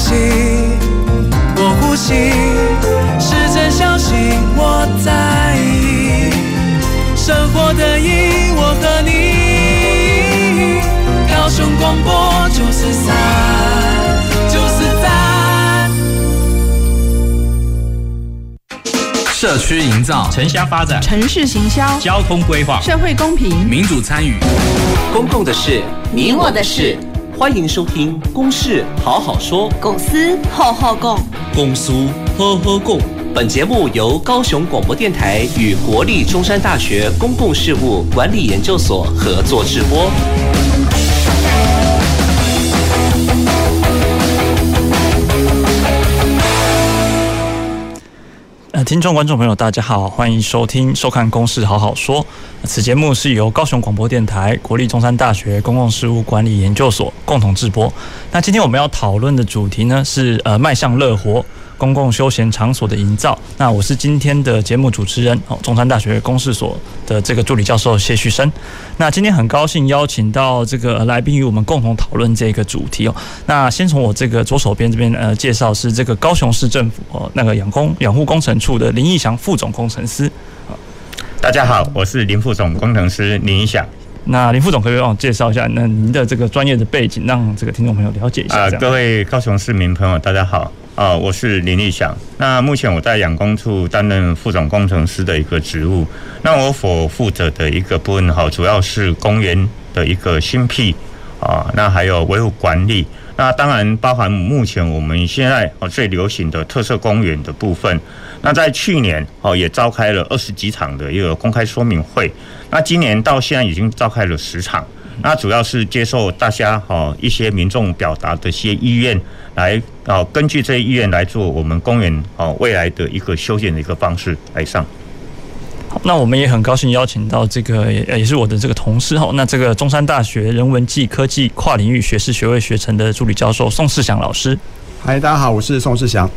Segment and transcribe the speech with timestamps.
[0.00, 0.14] 气，
[1.56, 2.32] 我呼吸，
[3.20, 4.16] 是真相信
[4.56, 6.32] 我在意。
[7.14, 9.10] 生活的意义，我和你。
[11.28, 13.14] 高雄广播九四三，
[14.48, 15.04] 九四三。
[19.32, 24.34] 社区营造、城乡发展、城市行销、交通规划、社会公平、民主参与、
[25.12, 25.82] 公共的事、
[26.12, 26.98] 你我的事。
[27.40, 31.18] 欢迎收听《公事好好说》，公司好好讲，
[31.54, 31.90] 公司
[32.36, 33.00] 呵呵共。
[33.34, 40.10] 本节目由高雄广播电台与国立中山大学公共事务管理研究所合作直播。
[48.84, 52.22] 听众观众朋友，大家好，欢迎收听收看《公事好好说》。
[52.64, 57.92] 此节目是由高雄广播电台、国立中山大学公共事务管理研究所共同制播。
[58.32, 61.44] 那今天我们要讨论的主题呢，是呃，迈向乐活。
[61.80, 68.52] 公共休闲场所的营造，那我是今天的节目主持人哦，中山大学公事所的这个助理教授谢旭生。
[68.98, 73.16] 那今天很高兴邀请到这个来宾与我们共同讨论这个主题哦。
[73.46, 80.30] 那先从我这个左手边这边呃介绍是这个高雄市政府哦那个养工养护工程处的林义祥副总工程师。
[81.40, 83.82] 大家好，我是林副总工程师林义祥。
[84.24, 88.66] 那林副总可以帮我介绍一下那您的这个专业的背景，让这个听众朋友了解一下。
[88.66, 90.70] 啊，各位高雄市民朋友，大家好。
[91.00, 92.14] 啊，我是林立祥。
[92.36, 96.06] 那目前我在养工处担任副总工程师的一个职务。
[96.42, 100.94] 那我所负责的一个部分哈，主要是公园的一个新辟
[101.40, 103.06] 啊，那还有维护管理。
[103.38, 107.98] 那当然包含目前我们现在哦最流行的特色公园的部分。
[108.42, 112.30] 那在去年哦也召开了二十几场的一个公开说明会。
[112.68, 114.86] 那今年到现在已经召开了十场。
[115.22, 119.20] 那主要是接受大家哈一些民众表达的一些意愿。
[119.56, 124.86] 来啊，根据这些意愿来做我们公园啊未来的一个修建的一个方式来上。
[125.88, 134.56] 好，那我们也很高兴邀请到这个也也是我的这个同事哈，那这个中山大学人文暨科技跨领域学士学位学程的助理教授宋世祥老师。
[135.02, 136.30] 嗨，大家好，我是宋世祥。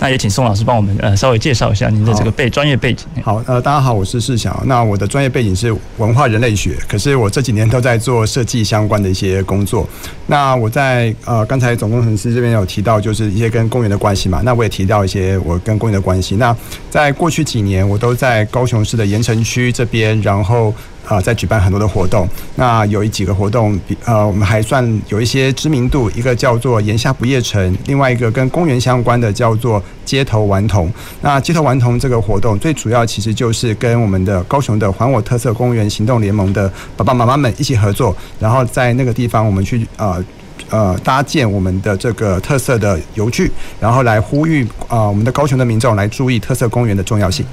[0.00, 3.06] 那也请宋老师帮我们呃稍微介绍一下您的这个背专业背景。
[3.22, 4.54] 好，呃，大家好，我是世祥。
[4.66, 9.88] 那我的专业背景是文化人类学，可是我这几年都在做设计相关的一些工作。
[10.26, 14.40] 那我在呃刚才总工程师这边有提到，就是一些跟公园的关系嘛。
[14.44, 16.36] 那我也提到一些我跟公园的关系。
[16.36, 16.54] 那
[16.90, 20.74] 在过去几年，我都在高雄市的盐城区这边，然后。
[21.06, 22.26] 啊，在举办很多的活动，
[22.56, 26.10] 那有几个活动，呃，我们还算有一些知名度。
[26.14, 30.90] 一个叫做“炎夏不夜城”，另外一个跟公园相关的叫做“街头顽童”。
[31.20, 40.24] 那“街头顽童”这个活动，最主要其实就是跟我们的高雄的还我特色公园行动联盟的爸爸妈妈们一起合作，然后在那个地方，我们去呃
[40.70, 47.44] 呃搭建我们的这个特色的游具，然后来呼吁啊我们的高雄的民众来注意特色公园的重要性。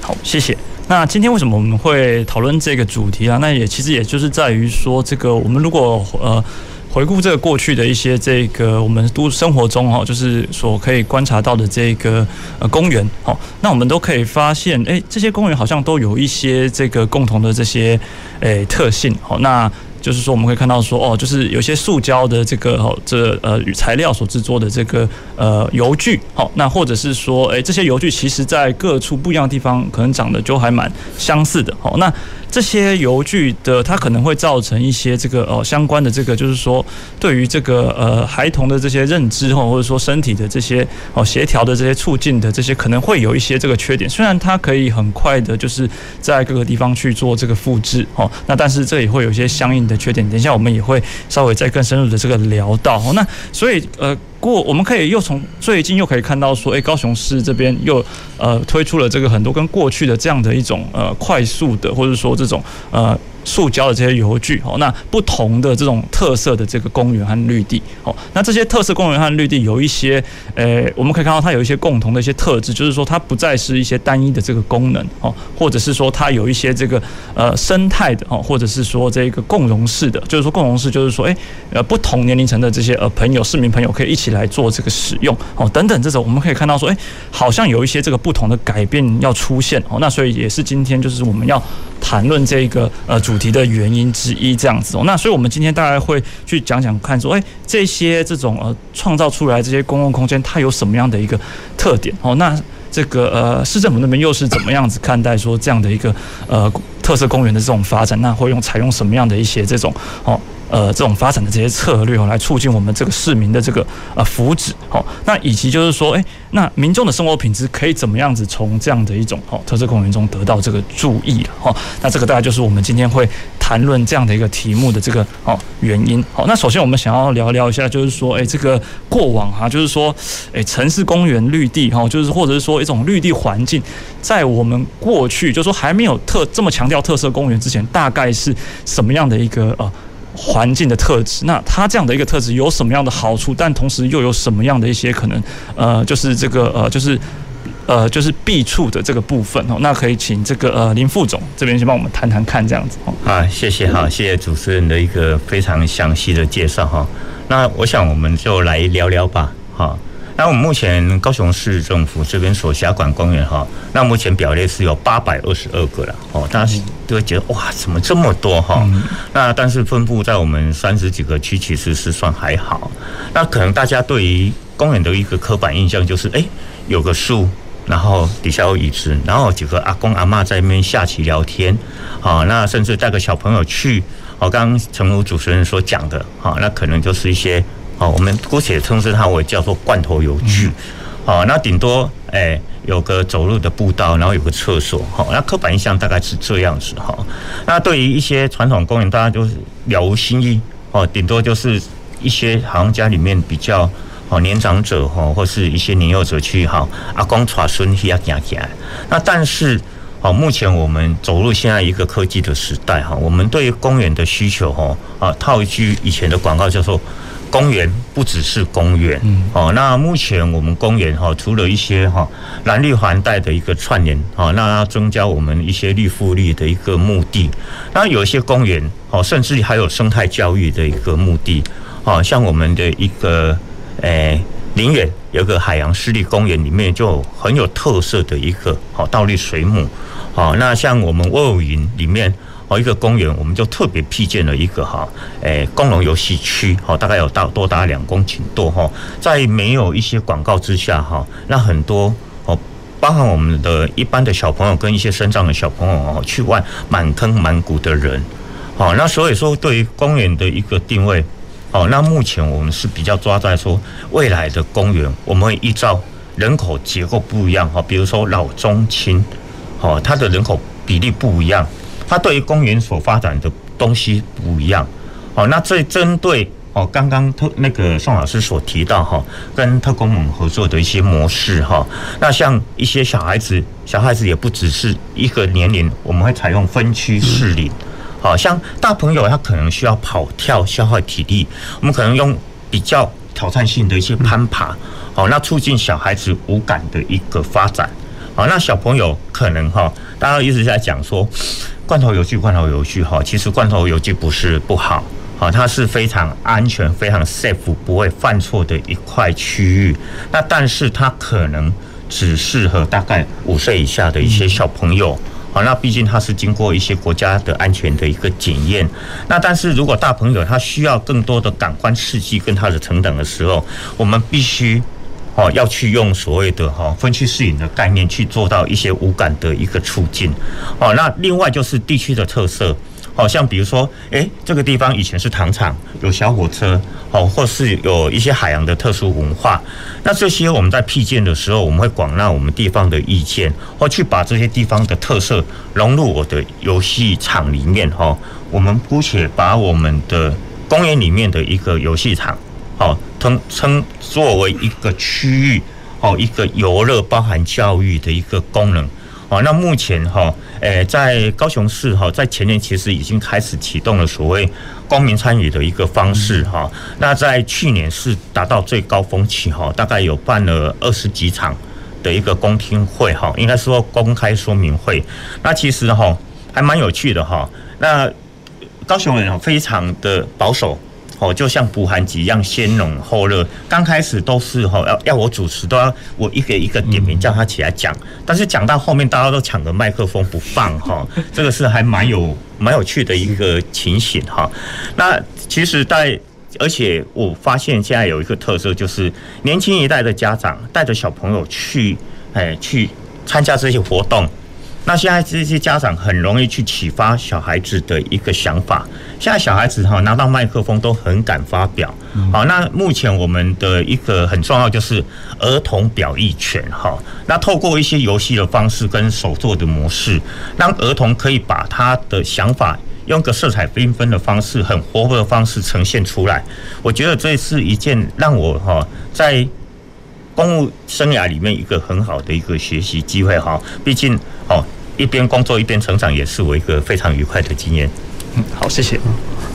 [0.00, 0.56] 好，谢谢。
[0.90, 3.38] 那今天为什么我们会讨论这个主题啊？
[3.40, 6.44] 那也其实也就是在于说，这个我们如果呃
[6.90, 12.26] 回顾这个过去的一些这个我们都生活中哈，就是所可以观察到的这个
[12.58, 17.98] 呃公园，好，那我们都可以发现，哎，这些公园好像都有一些这个共同的这些
[18.40, 19.70] 诶特性，好，那。
[20.00, 32.12] 就是说，我们可以看到说，哦，就是有些塑胶的这个哦，这呃材料所制作的这个呃油具，好，那或者是说，哎，这些油具其实在各处不一样的地方，可能长得就还蛮相似的，好，那。
[32.50, 36.84] 这些油具的，它可能会造成一些这个呃相关的这个，就是说
[37.18, 44.10] 对于这个呃孩童的这些认知或者说身体的这些哦协调的这些促进的这些，可能会有一些这个缺点。
[44.10, 45.88] 虽然它可以很快的，就是
[46.20, 50.28] 在各个地方去做这个复制哦，那但是这也会有一些相应的缺点。
[50.28, 53.12] 等一下我们也会稍微再更深入的这个聊到哦。
[53.14, 54.16] 那所以呃。
[54.40, 58.04] 过我们可以又从最近又可以看到说，诶，高雄市这边又
[58.38, 63.16] 呃推出了这个很多跟过去的这样的一种呃快速的，或者说这种呃。
[63.44, 70.22] 塑胶的这些游具，哦，那不同的这种特色的这个公园和绿地，哦，那这些特色公园和绿地有一些，
[70.54, 77.02] 呃，我们可以看到它有一些共同的一些特质，就是说它不再是一些单一的这个功能，哦，或者是说它有一些这个
[77.34, 81.36] 呃生态的，哦，或者是说这个共融式的，就是说共融式，就是说，诶，
[81.72, 86.96] 呃，不同年龄层的这些呃朋友、市民朋友可以一起来做这个使用，哦，等等这种，我们可以看到说，诶，
[87.30, 91.62] 好像有一些这个不同的改变要出现，哦，那所以也是今天就是我们要
[92.02, 93.18] 谈论这个呃。
[93.30, 101.38] 主题的原因之一这样子哦，那所以我们今天大概会去讲讲看，说，诶，这些这种呃创造出来这些公共空间，它有什么样的一个
[101.78, 102.34] 特点哦？
[102.34, 102.60] 那
[102.90, 106.12] 这个呃市政府那边又是怎么样子看待说这样的一个
[106.48, 106.68] 呃
[107.00, 108.20] 特色公园的这种发展？
[108.20, 109.94] 那会用采用什么样的一些这种
[110.24, 110.38] 哦
[110.70, 115.04] 呃这种发展的这些策略哦，来促进我们这个市民的这个呃福祉哦。
[115.24, 121.74] 那以及就是说，哎，那民众的生活品质可以怎么样子从这样的一种哦特色公园中得到这个注意了哈？
[122.00, 123.28] 那这个大概就是我们今天会
[123.58, 126.24] 谈论这样的一个题目的这个哦原因。
[126.32, 130.14] 好，那首先我们想要聊聊一下，就是说，哎，这个过往哈，就是说，
[130.52, 133.82] 哎，城市公园绿地哈，就是或者是说一种绿地环境，
[134.22, 139.92] 在我们过去就是说还没有特这么强调特色公园之前，大概是什么样的一个呃
[140.34, 141.44] 环境的特质？
[141.44, 143.54] 那它这样的一个特质有什么样的好处？
[143.54, 145.42] 但同时又有什么样的一些可能
[145.76, 147.18] 呃，就是这个呃，就是。
[147.86, 153.12] 呃，就是弊处的这个部分哦，那可以请这个呃林副总这边先帮我们谈谈看这样子哦。
[153.24, 157.04] 啊，谢谢哈，谢谢主持人的一个非常详细的介绍哈。
[157.48, 159.98] 那我想我们就来聊聊吧哈。
[160.40, 168.82] 那我们目前高雄市政府这边所辖管公园哈，那目前表列是有八百二十二个了哦，大家都会觉得哇，怎么这么多哈？
[169.34, 172.90] 那但是分布在我们三十几个区，其实是算还好。
[173.34, 176.42] 那可能大家对于公园的一个刻板印象就是，哎，
[176.88, 177.46] 有个树。
[177.86, 181.76] 然后底下有椅子，然后几个阿公阿嬷在那边下棋聊天，
[182.20, 184.02] 好，那甚至带个小朋友去，
[184.38, 187.62] 好，刚刚诚如主持人所讲的，好，那可能就是一些，
[188.00, 190.70] 好，我们姑且称之它为叫做罐头游具，
[191.26, 197.14] 好，那顶多哎有个走路的步道，然后有个厕所，好，那刻板印象大概是这样子，哈，
[197.66, 199.54] 那对于一些传统公园，大家就是
[199.84, 200.58] 了无新意，
[200.92, 201.78] 哦，顶多就是
[202.22, 203.90] 一些好像家里面比较。
[204.32, 208.60] 哦，年长者哈，或是一些年幼者去哈，阿公带孙去啊行行。
[209.08, 209.80] 那但是
[210.20, 217.00] 哦，目前我们走入现在一个科技的时代哈，我们对公园的需求哈啊，套一句以前的广告叫做
[217.50, 219.20] “公园不只是公园”。
[219.52, 222.26] 哦，那目前我们公园哈，除了一些哈
[222.64, 227.50] 蓝绿环带的一个串联哦，那要增加我们一些绿覆率的一个目的。
[227.92, 231.62] 那有一些公园哦，甚至还有生态教育的一个目的。
[232.04, 233.58] 哦，像我们的一个。
[234.02, 234.40] 诶，
[234.76, 239.86] 林园有个海洋湿地公园，里面就很有特色的一个好倒立水母。
[240.34, 242.32] 好，那像我们卧云里面
[242.70, 245.06] 哦一个公园，我们就特别辟建了一个哈
[245.42, 248.88] 诶工农游戏区，好大概有到多达两公顷多哈，
[249.20, 252.14] 在没有一些广告之下哈，那很多
[252.44, 252.56] 哦，
[253.00, 258.24] 包含我们的一般的小朋友跟一些身障的小朋友哦，去玩满坑满谷的人，
[258.76, 261.24] 好，那所以说对于公园的一个定位。
[261.72, 266.00] 哦，那目前我们是比较抓在说未来的公园，我们会依照
[266.34, 269.24] 人口结构不一样哈，比如说老中青，
[269.80, 271.64] 哦，它的人口比例不一样，
[272.10, 274.84] 它对于公园所发展的东西不一样。
[275.36, 281.86] 哦，那这针对哦刚刚特那个宋老师所提到哈，跟特工们合作的一些模式哈，
[282.18, 287.70] 那像一些小孩子，小孩子也不只是一个年龄，我们会采用分区适龄。
[288.20, 291.46] 好像大朋友他可能需要跑跳消耗体力，
[291.78, 292.36] 我们可能用
[292.68, 294.76] 比较挑战性的一些攀爬，
[295.14, 297.88] 好，那促进小孩子五感的一个发展。
[298.34, 301.26] 好，那小朋友可能哈，大家一直在讲说
[301.90, 305.02] 罐头游具，罐头游具哈，其实罐头游具不是不好，
[305.36, 309.96] 好，它是非常安全、非常 safe，不会犯错的一块区域。
[310.30, 311.72] 那但是它可能
[312.08, 315.18] 只适合大概五岁以下的一些小朋友。
[315.52, 318.88] 好，那毕竟它是经过一些国家的安全的一个检验。
[319.26, 324.80] 那但是如果大朋友他需要更多的感官刺激跟他的成长的时候，我们必须
[325.40, 330.30] 哦要去用所谓的哈分区适应的概念去做到一些无感的一个促进。
[330.78, 332.76] 哦，那另外就是地区的特色。
[333.12, 336.80] 好像比如说，诶，这个地方以前是糖厂，有小火车，
[337.10, 339.60] 哦，或是有一些海洋的特殊文化。
[340.04, 345.44] 那这些我们在辟建的时候，我们会广纳我们地方的意见，或去把这些地方的特色
[345.74, 347.90] 融入我的游戏场里面。
[347.90, 348.16] 哈，
[348.50, 350.32] 我们姑且把我们的
[350.68, 352.38] 公园里面的一个游戏场，
[352.78, 355.62] 哦，称称作为一个区域，
[356.00, 358.88] 哦，一个游乐包含教育的一个功能。
[359.28, 364.50] 哦，那目前哈，诶，在高雄市哈，在前年其实已经开始启动了所谓
[364.88, 366.68] 公民参与的一个方式哈。
[366.98, 371.54] 那在去年是达到最高峰期哈，大概有办了二十几场
[372.02, 375.00] 的一个公听会哈，应该说公开说明会。
[375.44, 376.16] 那其实哈
[376.52, 377.48] 还蛮有趣的哈。
[377.78, 378.10] 那
[378.84, 380.76] 高雄人非常的保守。
[381.20, 383.46] 哦，就像补寒集一样，先冷后热。
[383.68, 387.94] 刚开始都是哈，要要我主持，都要我一个一个点名叫他起来讲。
[388.24, 394.50] 但是讲到后面，大家都抢着麦克风不放哈，这个是还蛮有蛮有趣的一个情形哈。
[394.96, 396.18] 那其实在，
[396.58, 399.12] 而且我发现现在有一个特色，就是
[399.42, 401.98] 年轻一代的家长带着小朋友去，
[402.32, 402.88] 哎，去
[403.26, 404.26] 参加这些活动。
[404.90, 408.84] 那现在这些家长很容易去启发小孩子的一个想法。
[409.20, 411.94] 现在小孩子哈拿到麦克风都很敢发表。
[412.32, 415.00] 好，那目前我们的一个很重要就是
[415.38, 416.98] 儿童表意权哈。
[417.26, 420.20] 那透过一些游戏的方式跟手作的模式，
[420.56, 426.44] 让儿童可以把他的想法用个色彩缤纷的方式、很活泼的方式呈现出来。
[426.82, 429.46] 我觉得这是一件让我哈在。
[430.32, 434.18] 公务生涯里面一个很好的一个学习机会哈，毕竟
[434.48, 434.64] 哦
[435.00, 437.88] 一边工作一边成长也是我一个非常愉快的经验。
[438.36, 439.00] 嗯，好，谢谢。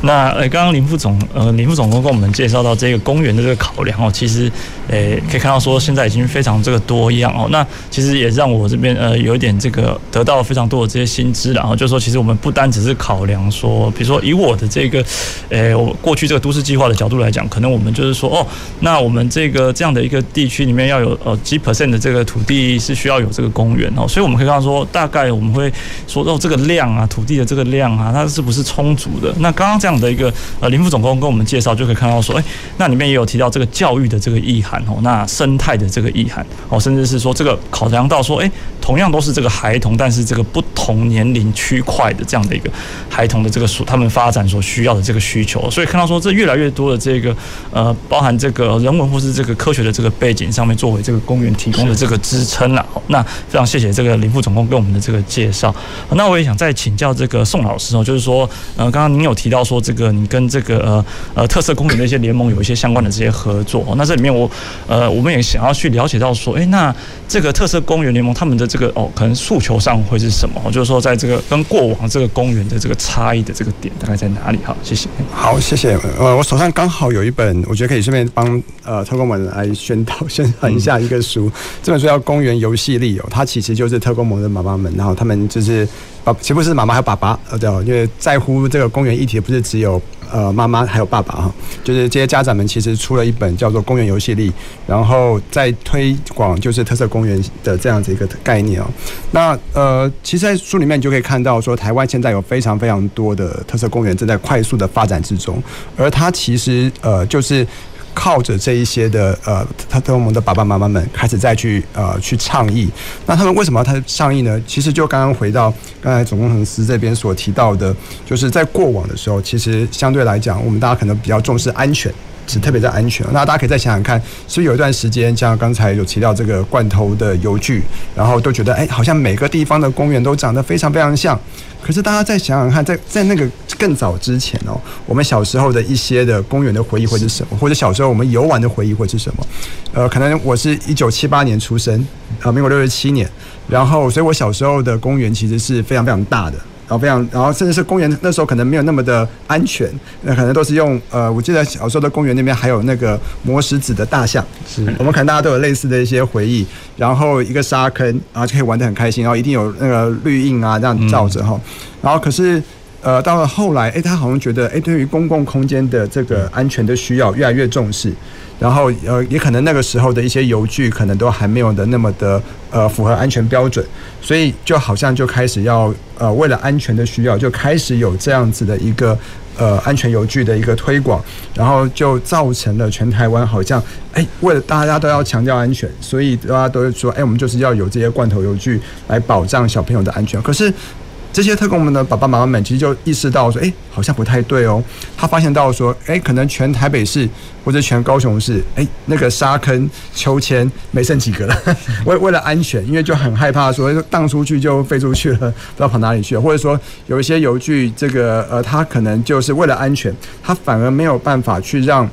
[0.01, 4.51] 那呃，刚刚林副总呃，林副总跟跟我们介绍到这个公园的这个考量哦，其实
[4.87, 7.47] 诶可以看到说现在已经非常这个多样哦。
[7.49, 15.03] 那其实也让我这边呃有一点这个得到了非常多的这些新知，然后就说其实我们不单只是考量说，比如说以我的这个
[15.49, 18.45] 诶我过去这个都市计划的角度来讲，可能我们就是说哦，
[18.81, 25.71] 那我们这个这样的一个地区里面要有呃几 percent 的这个土地是需要有这个公园哦，所以我们可以看到说，大概我们会
[26.07, 29.33] 说哦这个量啊，土地的这个量啊，它是不是充足的？
[29.39, 30.33] 那刚刚这样的一个。
[30.59, 32.43] 呃，林副总工跟我们介绍，就可以看到说，哎，
[32.77, 38.51] 那里面也有提到这个教育的这个意涵哦，那生态的这个意涵哦，甚至是说这个考量到说，哎，
[38.81, 42.71] 同样都是这个孩童，但是这个不同年龄区块的这样的一个
[43.07, 47.35] 孩童的这个所他们发展所需要的这个需求，所以看到说这越来越多的这个
[47.71, 52.83] 呃，包含这个人文或是这个科学的这个背景上面，作为这个公园提供的这个支撑了。
[53.07, 55.75] 那非常谢谢这个林副总工跟我们的这个介绍。
[56.11, 60.25] 那我也想再请教这个宋老师哦，就是说，呃，刚刚您有提到说这个你。
[60.25, 61.05] 跟这个呃
[61.35, 64.49] 呃特色公园的一些联盟有一些相关的这些合作，那这里面我
[64.85, 66.93] 呃我们也想要去了解到说，诶，那
[67.25, 70.59] 这个特色公园联盟他们的这个哦，可能诉求上会是什么？
[70.71, 74.59] 就是说，在这个跟过往这个公园的这个差异的这个点大概在哪里？
[74.65, 75.07] 好，谢谢。
[75.31, 75.97] 好，谢谢。
[76.19, 81.51] 呃，我手上刚好有一本，我觉得可以顺便帮呃特工们来宣导宣传一下一个书，嗯、
[81.83, 85.87] 这本书叫《公园游戏力》哦，它其实就是特工盟的妈妈们，然后他们就是。
[86.25, 90.01] 啊，其不是妈妈，还有爸爸，呃，对，因为在乎这个公园议题，不是只有
[90.31, 91.53] 呃妈妈，还有爸爸哈，
[91.83, 94.49] 就是这些家长们其实出了一本叫做《公园游戏力》，
[94.87, 98.85] 然后在推广就是特色公园的这样子一个概念哦。
[99.29, 105.61] 那呃，其实，在书里面你就可以看到说，台湾现在有非常非常多的特色公园正在快速的发展之中，
[105.95, 107.65] 而它其实呃就是。
[108.15, 112.89] 靠着这一些的呃，他跟我们的爸爸妈妈们开始再去呃去倡议。
[113.27, 114.59] 那他们为什么要他倡议呢？
[114.65, 117.95] 其实就刚刚回到刚才总工程师这边所提到的，
[118.25, 122.11] 就是在过往的时候，其实相对来讲，我们大家可能比较重视安全。
[122.47, 127.83] 是特别在安全，那大家可以再想想看，是不是有一段时间，像刚才有提到这个罐头的游具，
[128.15, 131.39] 然后都觉得哎，好像每个地方的公园都长得非常非常像。
[131.81, 133.47] 可是大家再想想看，在在那个
[133.77, 137.57] 更早之前哦，我们小时候的一些的公园的回忆会是什么？
[137.57, 139.45] 或者小时候我们游玩的回忆会是什么？
[139.93, 142.07] 呃，可能我是一九七八年出生，
[142.41, 143.29] 呃，民国六十七年，
[143.67, 146.57] 然后所以我小时候的公园其实是非常非常大的。
[146.87, 149.89] 然后非常，然后甚至是公园那时候可能没有那么的安全，
[150.21, 156.65] 那可能都是用呃，我记得小时候的公园那边还有那个磨石子的大象，是我们可能大家都有类似的一些回忆。
[156.97, 161.59] 然后一个沙坑，然后就可以玩得很开心，然后一定有那个绿荫啊这样照着哈。
[162.01, 162.61] 然后可是
[163.05, 168.11] 呃到了后来，哎，他好像觉得哎，对于公共空间的这个安全的需要越来越重视。
[168.57, 173.85] 然后呃，也可能那个时候的一些油具可能都还没有的那么的呃符合安全标准，
[174.21, 179.15] 所以就好像就开始要呃为了安全的需要，就开始有这样子的一个
[179.57, 181.21] 呃安全油具的一个推广，
[181.53, 183.83] 然后就造成了全台湾好像
[184.13, 190.73] 哎为了大家都要强调安全，所以大家都会说哎我们就是要有这些罐头油具来保障小朋友的安全，可是。
[191.35, 194.81] 这些特工们的爸爸妈妈们其实就意识到说，哎，好像不太对哦。
[195.17, 197.27] 他发现到说，哎，可能全台北市
[197.65, 201.61] 或者全高雄市，哎，那个沙坑、秋千没剩几个了。
[202.07, 206.41] 为为了安全，因为就很害怕说荡出去就飞出去了，不知道跑哪里去了。
[206.41, 212.09] 或者说有一些游具，这个呃，他可能就是为了安全，他反而没有办法去让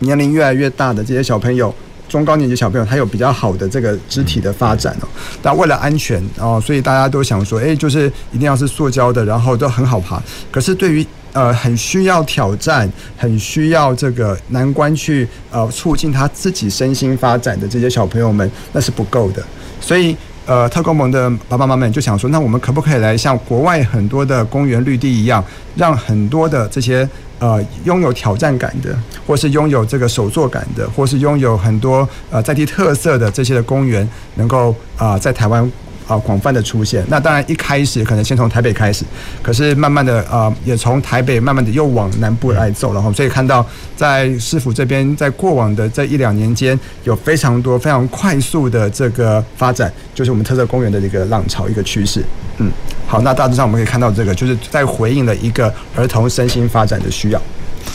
[0.00, 1.72] 年龄越来越大的这些小朋友。
[2.10, 5.06] 中高年级小朋友他有比较好的这个肢体的发展哦，
[5.40, 10.20] 但为了安全哦，所以大家都想说，诶，就是一定要是塑胶的，然后都很好爬。
[10.50, 19.40] 可是对于呃很需要挑战、很需要这个难关去呃促进他自己身心发展的这些小朋友们，那是不够的。
[19.80, 25.44] 所以呃，特工盟的爸爸妈妈们就想说，那我们可不可以来像国外很多的公园绿地一样，
[25.76, 27.08] 让很多的这些。
[27.40, 35.68] 呃，拥有挑战感的，或是拥有这个手作感的，或是拥有很多呃在地特色的这些的公园，能够啊、在台湾
[36.10, 37.04] 啊、广泛的出现。
[37.08, 39.04] 那当然一开始可能先从台北开始，
[39.40, 43.64] 可是慢慢的啊也从台北慢慢的又往南部来走，然后所以看到
[43.94, 52.24] 在市府这边，在过往的这一两年间，有非常多非常快速的这个发展，就是我们特色公园的一个浪潮一个趋势。
[52.58, 52.68] 嗯，
[53.06, 57.40] 好，那大致上我们可以看到这个，就是在回应了一个儿童身心发展的需要。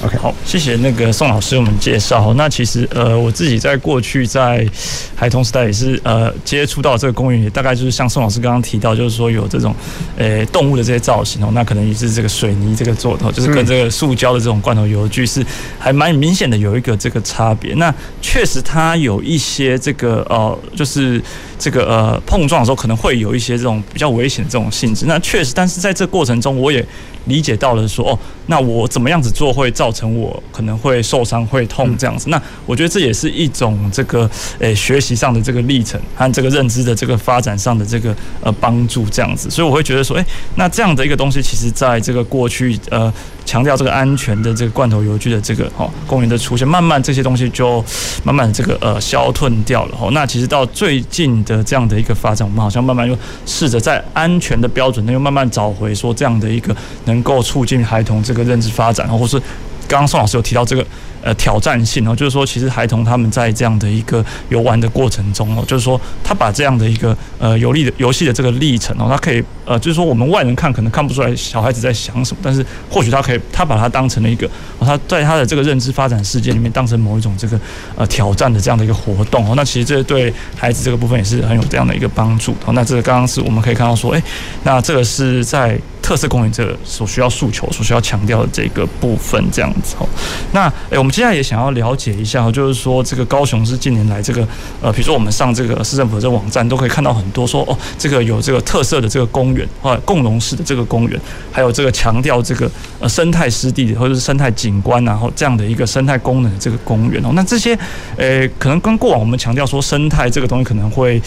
[0.03, 2.33] OK，好，谢谢那个宋老师为我们介绍。
[2.33, 4.67] 那其实呃，我自己在过去在
[5.15, 9.73] 孩童时代也是呃接触到这个公园，也大概就是像宋老师刚刚提到，就是说有这种
[10.17, 15.43] 呃动物的这些造型哦，那可能也是这个水泥这个做头，就是跟这个塑胶的这种罐头游具是
[15.79, 17.73] 还蛮明显的有一个这个差别。
[17.75, 21.21] 那确实它有一些这个呃，就是
[21.57, 25.05] 这个呃碰撞的时候可能会有一些这种比较危险的这种性质。
[25.07, 26.85] 那确实，但是在这过程中我也
[27.25, 32.29] 理解到了说哦，那我怎么样子做会造成我可能会受伤、会痛这样子。
[32.29, 34.29] 那我觉得这也是一种这个
[34.59, 39.49] 诶学习上的这个历程和这个认知的这个发展上的这个呃帮助这样子。
[39.49, 43.11] 所以我会觉得说，诶，那这样的一个东西，其实在这个过去呃
[43.45, 47.83] 强调这个安全的这个罐头油具的这个哦公园的出现，慢慢这些东西就
[48.23, 49.97] 慢慢这个呃消退掉了。
[49.99, 59.41] 哦，那其实到最近的这样的一个发展，我们好像慢慢又试着在安全的标准呢，又慢慢找回说这样的一个能能够促进孩童这个认知发展，或是。
[59.87, 60.83] 刚刚宋老师有提到这个
[61.21, 77.59] 呃挑战性哦，就是说其实孩童他们在这样的一个游玩的过程中哦，就是说他把这样的一个呃游历的游戏的这个历程哦，他可以呃就是说我们外人看可能看不出来小孩子在想什么，但是或许他可以他把它当成了一个他在他的这个认知发展世界里面当成某一种这个
[77.95, 82.73] 呃挑战的这样的一个活动哦，那其实这对孩子这个部分也是很有这样的一个帮助哦。
[82.73, 84.23] 那这个刚刚是我们可以看到说，诶，
[84.63, 85.79] 那这个是在。
[86.05, 90.07] 特色公园这个所需要诉求、所需要强调的这个部分，这样子哦。
[90.51, 94.47] 那诶，我们接下来也想要了解一下，就是说这个高雄市近年来这个
[94.83, 101.19] 呃，比如说我们上这个市政府的这网站，都可以看到很多说哦，这个有这个特色的这个公园或共融式的这个公园，
[101.51, 102.69] 还有这个强调这个
[102.99, 107.31] 呃生态湿地或者是生态景观，然后这样的一个生态功能的这个公园哦。
[107.33, 107.75] 那这些
[108.17, 111.19] 诶，可能跟过往我们强调说生态这个东西可能会。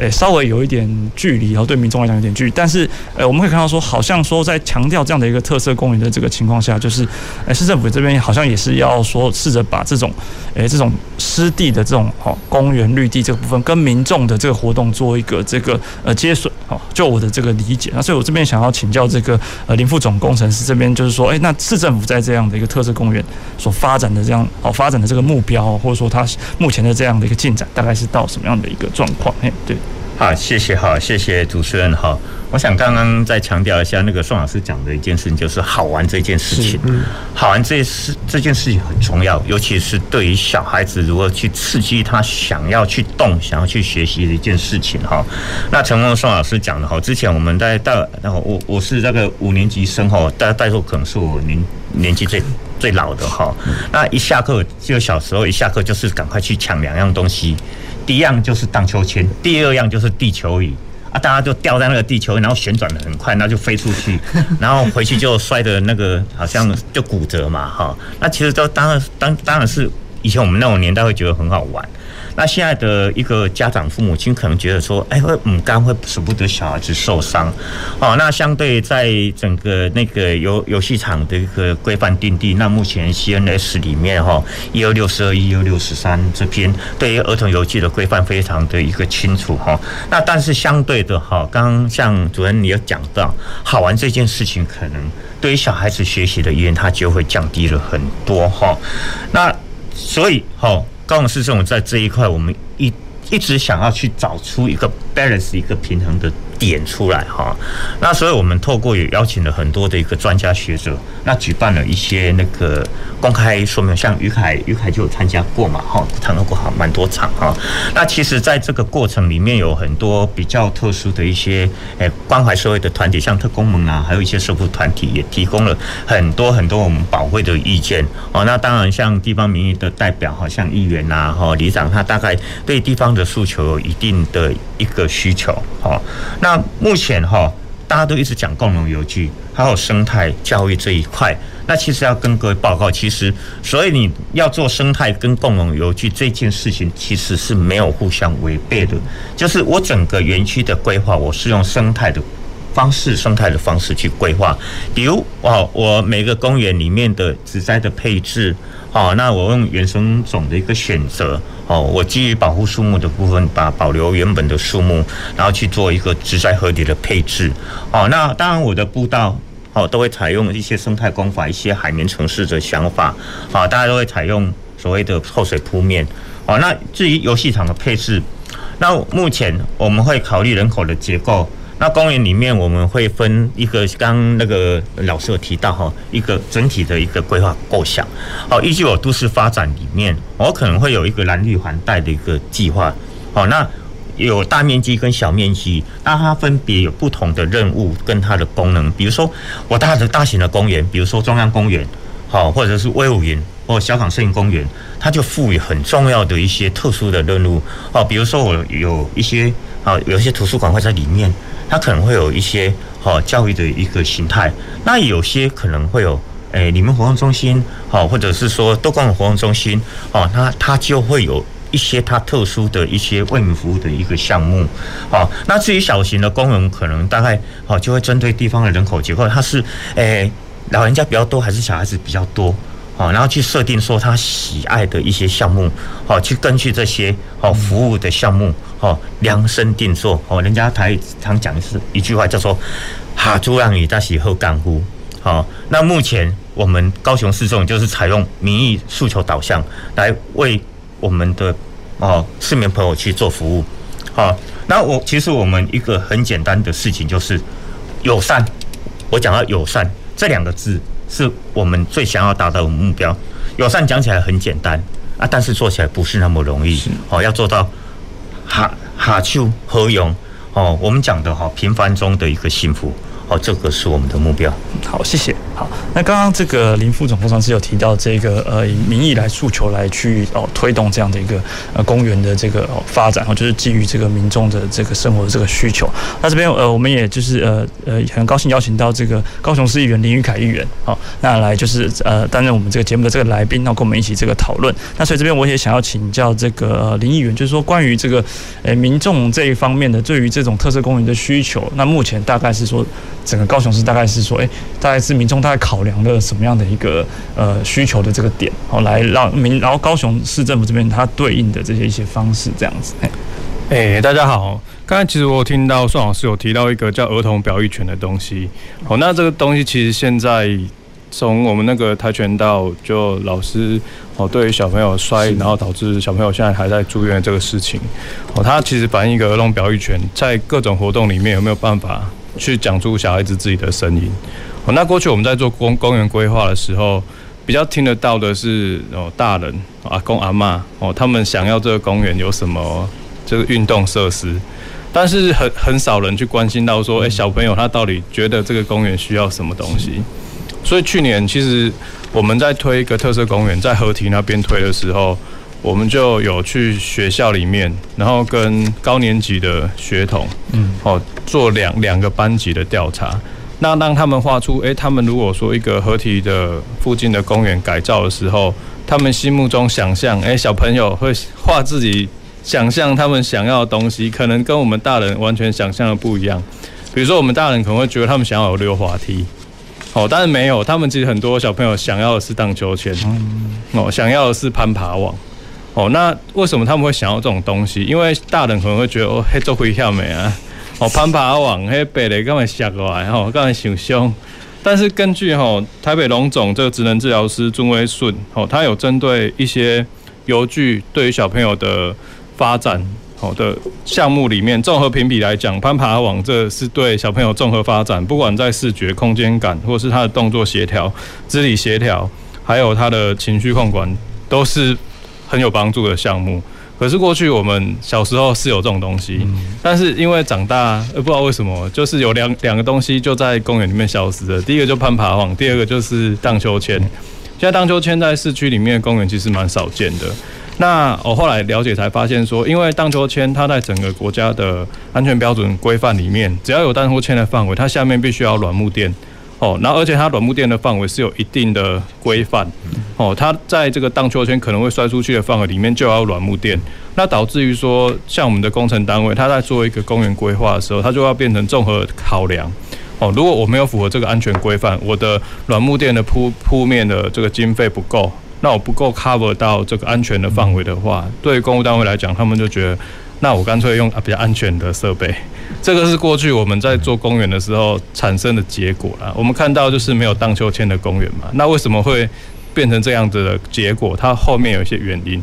[0.00, 7.06] 诶，稍微有一点距离，然后对民众来讲有点距离，但是，呃，我们可以看到说，好像说在强调这样的一个特色公园的这个情况下，就是，
[7.46, 10.10] 诶，市政府这边好像也是要说试着把这种，
[10.54, 23.20] 诶，这种湿地的这种好公园绿地这个部分，跟民众的这个活动做一个这个呃接水，好，就我的这个理解，那所以我这边想要请教这个呃林副总工程师这边，就是说，诶，那市政府在这样的一个特色公园
[23.58, 26.24] 所发展的这样哦发展的这个目标，或者说它
[26.58, 29.34] 目前的这样的一个进展，大概是到什么样的一个状况？
[29.42, 29.76] 哎，对。
[30.20, 32.20] 好，谢谢，好，谢谢主持人，好。
[32.50, 36.78] 我想刚刚再强调一下，那个宋老师讲的一件事情，就是好玩这件事情。
[36.84, 37.02] 嗯，
[37.32, 45.00] 好玩这事这件事情很重要，尤其是对于小孩子如何去刺激他想要去动、想要去学习的一件事情。
[45.00, 45.24] 哈，
[45.72, 52.42] 那承蒙宋老师讲的哈，之前我们在带，然后我我是那个五年级生哈，带带过可能是我年年纪最
[52.78, 53.54] 最老的哈。
[53.90, 57.56] 那一下课就小时候一下课就是赶快去抢两样东西。
[58.06, 60.74] 第一样就是荡秋千，第二样就是地球仪
[61.12, 61.18] 啊！
[61.18, 64.18] 大家就吊在那个地球，然后旋转的很快，然后就飞出去，
[64.60, 67.96] 然后回去就摔的那个好像就骨折嘛，哈！
[68.20, 69.90] 那其实都当然当当然是
[70.22, 71.86] 以前我们那种年代会觉得很好玩。
[72.36, 77.52] 那现在的一个家长父母亲可能觉得说，哎，会嗯，干会舍不得小孩子受伤，
[77.98, 89.78] 哦，那相对在整个那个游游戏场的一个规范定地，那目前 CNS 里面哈，一二六十二、一二六十三这篇对于儿童游戏的规范非常的一个清楚哈。
[90.08, 98.78] 那但是相对的哈，刚刚像主任你有讲到，好玩这件事情，可能对于小孩子学习的意愿，它就会降低了很多哈。
[99.32, 99.54] 那
[100.06, 100.84] 所以好。
[101.06, 102.92] 高雄市政府在这一块，我们一
[103.32, 106.32] 一直想要去找出一个 balance，一个平衡的。
[106.60, 107.56] 点出来哈，
[108.00, 110.94] 那所以我们透过也邀请了很多的一个专家学者，
[111.24, 112.86] 那举办了一些那个
[113.18, 117.56] 公开说明，像于凯于凯就有参加过嘛哈，谈过好蛮多场哈。
[117.94, 125.74] 那其实在这个过程里面有很多比较特殊的一些诶关怀社会的团体，像特工盟啊，还有一些社福团体也提供了
[126.06, 128.44] 很多很多我们宝贵的意见哦。
[128.44, 136.00] 那当然像地方民意的代表，好像议员呐哈里长，他大概对地方的诉求有一定的一个需求哈。
[136.40, 137.52] 那目前哈，
[137.86, 141.36] 大家都一直讲共融有机，还有生态教育这一块。
[141.66, 148.96] 那其实要跟各位报告，其实所以你要做生态跟共融有机这件事情，其实是没有互相违背的。
[149.36, 152.20] 就是我整个园区的规划，我是用生态的
[152.74, 154.56] 方式、生态的方式去规划。
[154.94, 158.54] 比如哦，我每个公园里面的植栽的配置，
[158.92, 165.04] 哦，那我用原生种的一个选择，哦，我基于保护树木的部分，把保留原本的树木，
[165.36, 167.52] 然后去做一个植栽合理的配置。
[167.92, 169.38] 哦，那当然我的步道。
[169.72, 173.14] 哦，都会采用一些生态工法，一些海绵城市的想法，
[173.52, 176.04] 啊，大家都会采用所谓的透水铺面，
[176.44, 178.20] 哦，那至于游戏场的配置，
[178.80, 181.48] 那目前我们会考虑人口的结构，
[181.80, 188.06] 那公园里面我们会分一个，刚那个老师有提到哈，一个整体的一个规划构想，
[188.50, 192.94] 哦，依据我都市发展里面，我可能会有一个蓝绿环带的一个计划，
[193.32, 193.66] 哦，那。
[194.16, 198.92] 有大面积跟小面积，那它分别有不同的任务跟它的功能。
[198.92, 199.32] 比如说，
[199.66, 201.86] 我大的大型的公园，比如说中央公园，
[202.28, 207.62] 好，或者是威武园或小港森林公园，它就赋予很重要的一些特殊的任务。
[207.94, 209.50] 哦，比如说我有一些
[209.84, 211.32] 啊，有一些图书馆会在里面，
[211.70, 214.52] 它可能会有一些好教育的一个形态。
[214.84, 216.20] 那有些可能会有，
[216.52, 219.80] 诶，你们活动中心，好，或者是说多功能活动中心，
[220.12, 221.42] 哦，那它就会有。
[221.72, 224.66] 一些它特殊的一些为民服务的一个项目，
[225.08, 229.62] 好，那至于小型的公园，可能大概好就会针对地方的人口结构，它是
[229.94, 230.28] 诶
[230.70, 232.52] 老人家比较多还是小孩子比较多，
[233.00, 235.70] 哦，然后去设定说他喜爱的一些项目，
[236.06, 242.56] 好，去根据这些好服务的项目，好量身定做，好，人家台常讲的是一句话叫做
[243.16, 244.82] “哈猪让你大喜后干乎”，
[245.22, 250.60] 好，那目前我们高雄市政就是采用民意诉求导向来为。
[251.00, 251.56] 我们的
[251.96, 253.64] 哦市民朋友去做服务，
[254.12, 257.40] 好，那我其实我们一个很简单的事情就是
[258.02, 258.44] 友善。
[259.08, 260.78] 我讲到友善这两个字，
[261.10, 263.14] 是我们最想要达到的目标。
[263.56, 264.82] 友善讲起来很简单
[265.18, 266.80] 啊，但是做起来不是那么容易。
[267.10, 267.68] 哦，要做到
[268.46, 270.14] 哈哈秋和融
[270.54, 272.94] 哦，我们讲的哈平凡中的一个幸福。
[273.30, 274.52] 好，这个是我们的目标。
[274.84, 275.32] 好，谢谢。
[275.54, 281.40] 好，那刚刚这个林副总工程师有提到这个呃，以民意来诉求来去哦推动这样的一个
[281.72, 285.88] 呃公园的这个哦发展，哦，就是基于这个民众的这个生活的这个需求。
[286.20, 294.74] 那这边呃，我们也就是呃呃很高兴邀请到这个高雄市议员林宇凯议员，好，那来就是呃担任我们这个节目的这个来宾，那跟我们一起这个讨论。
[294.98, 298.24] 那所以这边我也想要请教这个、呃、林议员，就是说关于这个
[298.64, 302.84] 呃民众这一方面的对于这种特色公园的需求，那目前大概是说。
[303.24, 304.48] 整个高雄市大概是说，哎，
[304.80, 307.06] 大概是民众大概考量了什么样的一个
[307.36, 312.94] 呃需求的这个点，哦，来让民，然后高雄市政府这边它对应的这些一些方式这样子。
[313.68, 318.48] 哎，大家好，刚才其实我有听到宋老师有提到一个叫儿童表育权的东西，
[318.88, 320.50] 哦，那这个东西其实现在
[321.12, 323.80] 从我们那个跆拳道就老师
[324.16, 327.80] 哦，对于小朋友摔，然后导致小朋友现在还在住院这个事情，
[328.34, 332.10] 哦，他其实反映一个儿童表育权，在各种活动里面有没有办法？
[332.40, 334.10] 去讲出小孩子自己的声音。
[334.64, 337.02] 哦，那过去我们在做公公园规划的时候，
[337.44, 342.88] 比较听得到的是哦，大人阿公阿嬷哦，他们想要这个公园有什么
[343.26, 344.34] 这个运动设施，
[344.92, 350.02] 但是很很少人去关心到说，诶，小朋友他到底觉得这个公园需要什么东西。
[350.64, 351.70] 所以去年其实
[352.12, 355.16] 我们在推一个特色公园，在河堤那边推的时候。
[355.62, 363.20] 我们就有去学校里面，然后跟高年级的学童，嗯，哦，做两两个班级的调查。
[363.58, 368.54] 那让他们画出，诶，他们如果说一个合体的附近的公园改造的时候，
[368.86, 372.08] 他们心目中想象，诶，小朋友会画自己
[372.42, 376.42] 想象他们想要的东西，可能跟我们大人完全想象的不一样。
[376.94, 379.26] 比如说，我们大人可能会觉得他们想要有溜滑梯，
[379.92, 382.94] 哦，但是没有，他们其实很多小朋友想要的是荡秋千，
[383.72, 385.14] 哦，想要的是攀爬网。
[385.72, 387.84] 哦，那为什么他们会想要这种东西？
[387.84, 390.32] 因为大人可能会觉得哦，嘿，做会跳没啊？
[390.78, 393.06] 哦，攀爬网，嘿，白雷干嘛下过来？
[393.08, 394.12] 哦，干嘛想凶？
[394.64, 399.86] 但是根据哈台北龙总这个职能治疗师尊威顺，哦，他有针对一些
[400.26, 401.94] 游具对于小朋友的
[402.36, 402.84] 发展，
[403.16, 410.92] 好的项目里面，综合评比来讲，攀爬网这是对小朋友综合发展，不管在视觉、空间感，或是他的动作协调、
[411.28, 412.10] 肢体协调，
[412.42, 413.88] 还有他的情绪控管，
[414.28, 414.76] 都是。
[415.30, 416.42] 很有帮助的项目，
[416.76, 419.24] 可是过去我们小时候是有这种东西，
[419.62, 424.42] 但是因为长大，呃，不知道为什么，就是有两两个东西就在公园里面消失了。
[424.42, 426.80] 第一个就攀爬网，第二个就是荡秋千。
[427.38, 430.06] 现在荡秋千在市区里面的公园其实蛮少见的。
[430.58, 438.92] 那我后来了解才发现说，因为荡秋千它在整个国家的安全标准规范里面，只要有荡秋千的范围，它下面必须要软木垫。
[439.40, 442.46] 哦，然后而且它软木垫的范围是有一定的规范。
[442.96, 446.60] 哦，它在这个荡秋千可能会摔出去的范围里面就要软木垫，
[446.94, 452.52] 那导致于说，像我们的工程单位，他在做一个公园规划的时候，它就要变成综合考量。
[452.98, 462.78] 哦，如果我没有符合这个安全规范，我的软木垫的铺铺面的这个经费不够，那我不够 cover 到这个安全的范围的话，对于公务单位来讲，他们就觉得，
[463.20, 465.14] 那我干脆用比较安全的设备。
[465.62, 469.12] 这个是过去我们在做公园的时候产生的结果啦。
[469.16, 472.08] 我们看到就是没有荡秋千的公园嘛，那为什么会？
[472.52, 475.22] 变成这样子的结果，它后面有一些原因。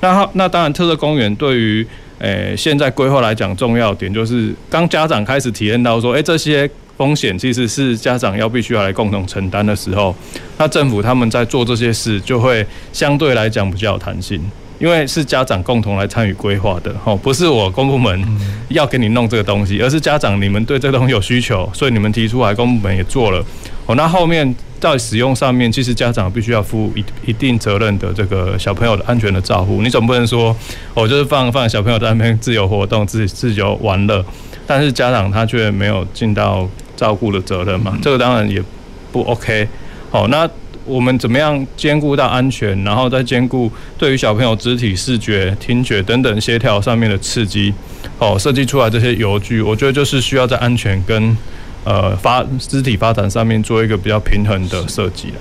[0.00, 1.84] 那好那当然，特色公园对于
[2.20, 10.14] 诶现在规划来讲，重要点就是当家长开始体验到说，诶这些风险其实是家长要必须要来共同承担的时候，
[10.56, 14.40] 那政府他们在做这些事就会相对来讲比较有弹性，
[14.78, 18.22] 因为是家长共同来参与规划的，吼，不是我公部门
[18.68, 23.44] 要给你弄这个东西，而是家长你们对这个东西有需求，所以你们提出来，公部门也做了，
[23.86, 24.54] 哦，那后面。
[24.80, 29.82] 在使用上面，其实家长必须要负一一定责任的这个小朋友的安全的照顾。
[29.82, 30.56] 你总不能说，
[30.94, 34.24] 我就是放放小朋友在那边自由活动、自自由玩乐，
[34.68, 36.64] 但是家长他却没有尽到
[36.96, 37.98] 照顾的责任嘛？
[38.00, 38.62] 这个当然也
[39.10, 39.66] 不 OK。
[40.12, 40.48] 好，那
[40.88, 47.72] 我们怎么样兼顾到安全，然后再兼顾对于小朋友肢体、视觉、听觉等等协调上面的刺激？
[48.18, 51.36] 哦，设计出来这些游具，我觉得就是需要在安全跟。
[51.84, 55.32] 呃，发肢体发展上面做一个比较平衡的设计。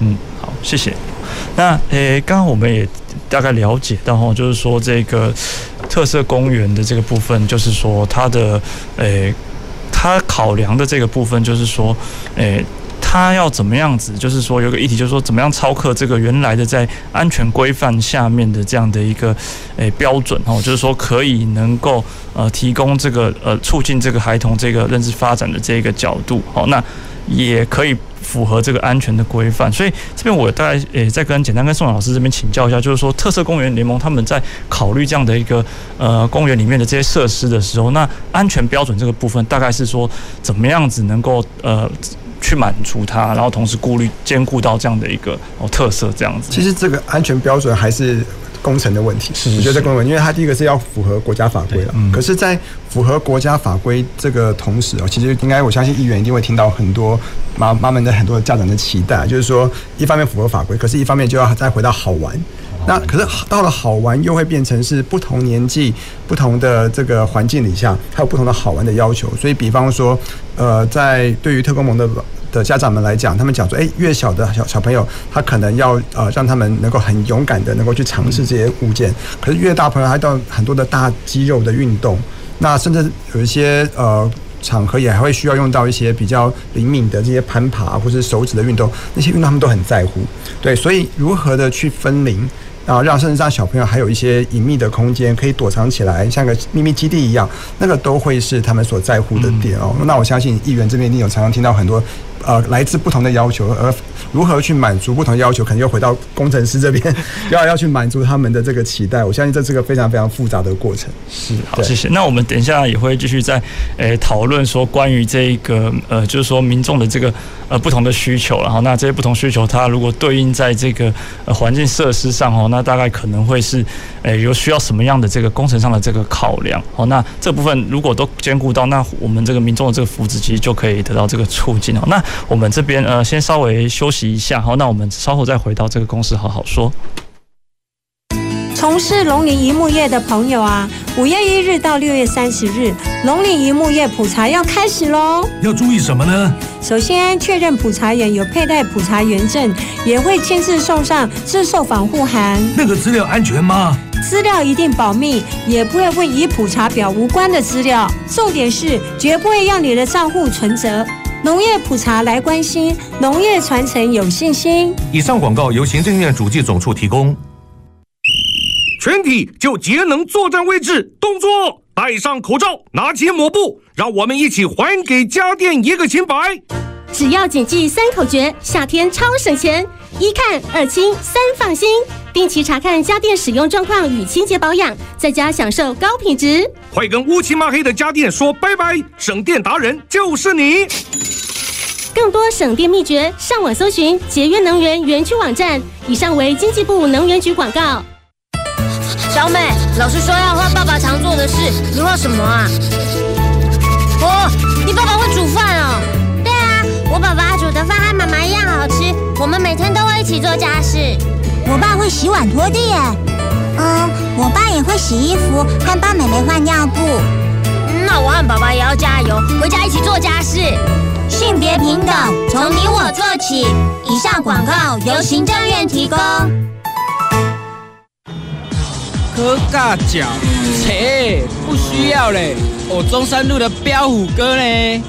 [0.00, 0.92] 嗯，好，谢谢。
[1.54, 2.84] 那诶，刚刚我们也
[3.28, 5.32] 大概了解到哈，就是说这个
[5.88, 8.60] 特色公园的这个部分，就是说它的
[8.96, 9.32] 诶，
[9.92, 11.96] 它考量的这个部分，就是说
[12.34, 12.64] 诶。
[13.12, 14.16] 他要怎么样子？
[14.16, 19.36] 就是说有个议题，就是说怎么样超课这个原来的在安全规范下面的这样的一个
[19.76, 26.82] 诶标准哦，就是说可以能够呃提供这个呃促进这个孩童这个认知发展的这个角度哦，那
[27.28, 29.70] 也可以符合这个安全的规范。
[29.70, 35.62] 所以这边我大概诶再跟简单跟宋老师这边请教一下，就是说特色公园联盟他们在考虑这样的一个
[35.98, 41.86] 呃公园里面的这些设施的时候，那安全标准这个部分大概是说怎么样子能够呃。
[42.42, 46.50] 去满足它，然后同时顾虑兼顾到这样的一个哦特色，这样子。
[46.50, 48.22] 其实这个安全标准还是
[48.60, 49.30] 工程的问题。
[49.32, 51.94] 是，是，我觉得这工程，因为它第一个是要符合国家法规了。
[51.94, 52.12] 嗯。
[52.12, 52.58] 可是，在
[52.90, 57.18] 符合国家法规这个同时哦，其实应该我相信议员一定会听到很多
[57.56, 62.38] 妈妈们的很多家长的期待，就是说一方面符合法规，可是一方面就要再回到好玩。
[62.86, 65.94] 那可是到了好玩，又会变成是不同年纪、
[66.26, 69.32] 不同的这个环境底下，还有不同的好玩的要求。
[69.36, 70.18] 所以，比方说，
[70.56, 72.08] 呃，在对于特工盟的
[72.50, 79.14] 的家长们来讲，他们讲说，诶，越小的小小朋友，他可能要呃让他们能够很勇敢的能够去尝试这些物件。
[79.40, 82.18] 可是越大朋友，还到很多的大肌肉的运动，
[82.58, 90.20] 那甚至有一些呃场合也还会需要用到一些比较灵敏的这些攀爬或是手指的运动，那些运动他们都很在乎。
[90.60, 92.48] 对，所以如何的去分龄？
[92.86, 99.94] 然后让甚至让小朋友还有一些隐秘的空间可以躲藏起来，像个秘密基地一样，那个都会是他们所在乎的点哦。
[100.04, 102.02] 那我相信议员这边一定有常常听到很多。
[102.44, 103.94] 呃，来自不同的要求，而
[104.32, 107.14] 如何去满足不同要求，可能又回到工程师这边，
[107.52, 109.22] 要要去满足他们的这个期待。
[109.22, 111.10] 我相信这是个非常非常复杂的过程。
[111.30, 112.08] 是，好，谢谢。
[112.08, 113.62] 那我们等一下也会继续在
[113.98, 117.32] 诶讨论说关于这个呃，就是说民众的这个
[117.68, 121.12] 呃不同的需求，然后那这些不同需求，它如果对应在这个
[121.44, 123.84] 呃环境设施上哦，那大概可能会是
[124.22, 127.06] 诶有需要什么样的这个工程上的这个考量哦。
[127.06, 132.02] 那这部分如果都兼顾到，那我们这个民众的这个福祉其实就可以得到这个促进哦。
[132.06, 136.92] 那我们这边呃，先稍微休息一下，好，那我们稍后再回到这个公司好好说。
[138.82, 142.92] 从事农林渔牧业的朋友啊，五月一日到六月三十日，
[143.24, 145.48] 农林渔牧业普查要开始喽。
[145.62, 146.52] 要注意什么呢？
[146.80, 149.72] 首先确认普查员有佩戴普查员证，
[150.04, 152.60] 也会亲自送上自售防护函。
[152.76, 153.96] 那个资料安全吗？
[154.28, 158.10] 资料一定保密，也不会问与普查表无关的资料。
[158.28, 161.06] 重点是绝不会让你的账户存折。
[161.44, 164.92] 农业普查来关心，农业传承有信心。
[165.12, 167.36] 以上广告由行政院主计总处提供。
[169.04, 176.36] 全体就节能作战位置，动作，戴上口罩，拿起抹布，让我们一起还给家电一个清白。
[177.12, 179.84] 只要谨记三口诀，夏天超省钱。
[180.20, 181.88] 一看二清三放心，
[182.32, 186.64] 定期查看家电使用状况与清洁保养，在家享受高品质。
[186.94, 190.86] 快跟乌漆嘛黑的家电说拜拜，省电达人就是你。
[192.14, 195.82] 更多省电秘诀，上网搜寻节约能源园区网站。
[196.06, 198.00] 以上为经济部能源局广告。
[199.32, 201.56] 小美，老师说要画爸爸常做的事，
[201.94, 202.68] 你画什么啊？
[204.20, 204.50] 哦，
[204.84, 206.00] 你爸爸会煮饭哦。
[206.44, 210.98] 对啊我爸爸煮的饭和妈妈一样好吃，我们每天都会一起做家事。
[211.66, 212.96] 我爸会洗碗拖地耶，
[213.78, 217.00] 嗯，我爸也会洗衣服和帮妹妹换尿布。
[218.06, 220.60] 那我和爸爸也要加油，回家一起做家事。
[221.30, 222.14] 性别平等，
[222.50, 223.66] 从你我做起。
[224.10, 226.18] 以上广告由行政院提供。
[229.34, 230.26] 喝尬脚，
[230.82, 232.54] 切，不需要嘞。
[232.88, 235.04] 我，中山路的彪虎哥呢？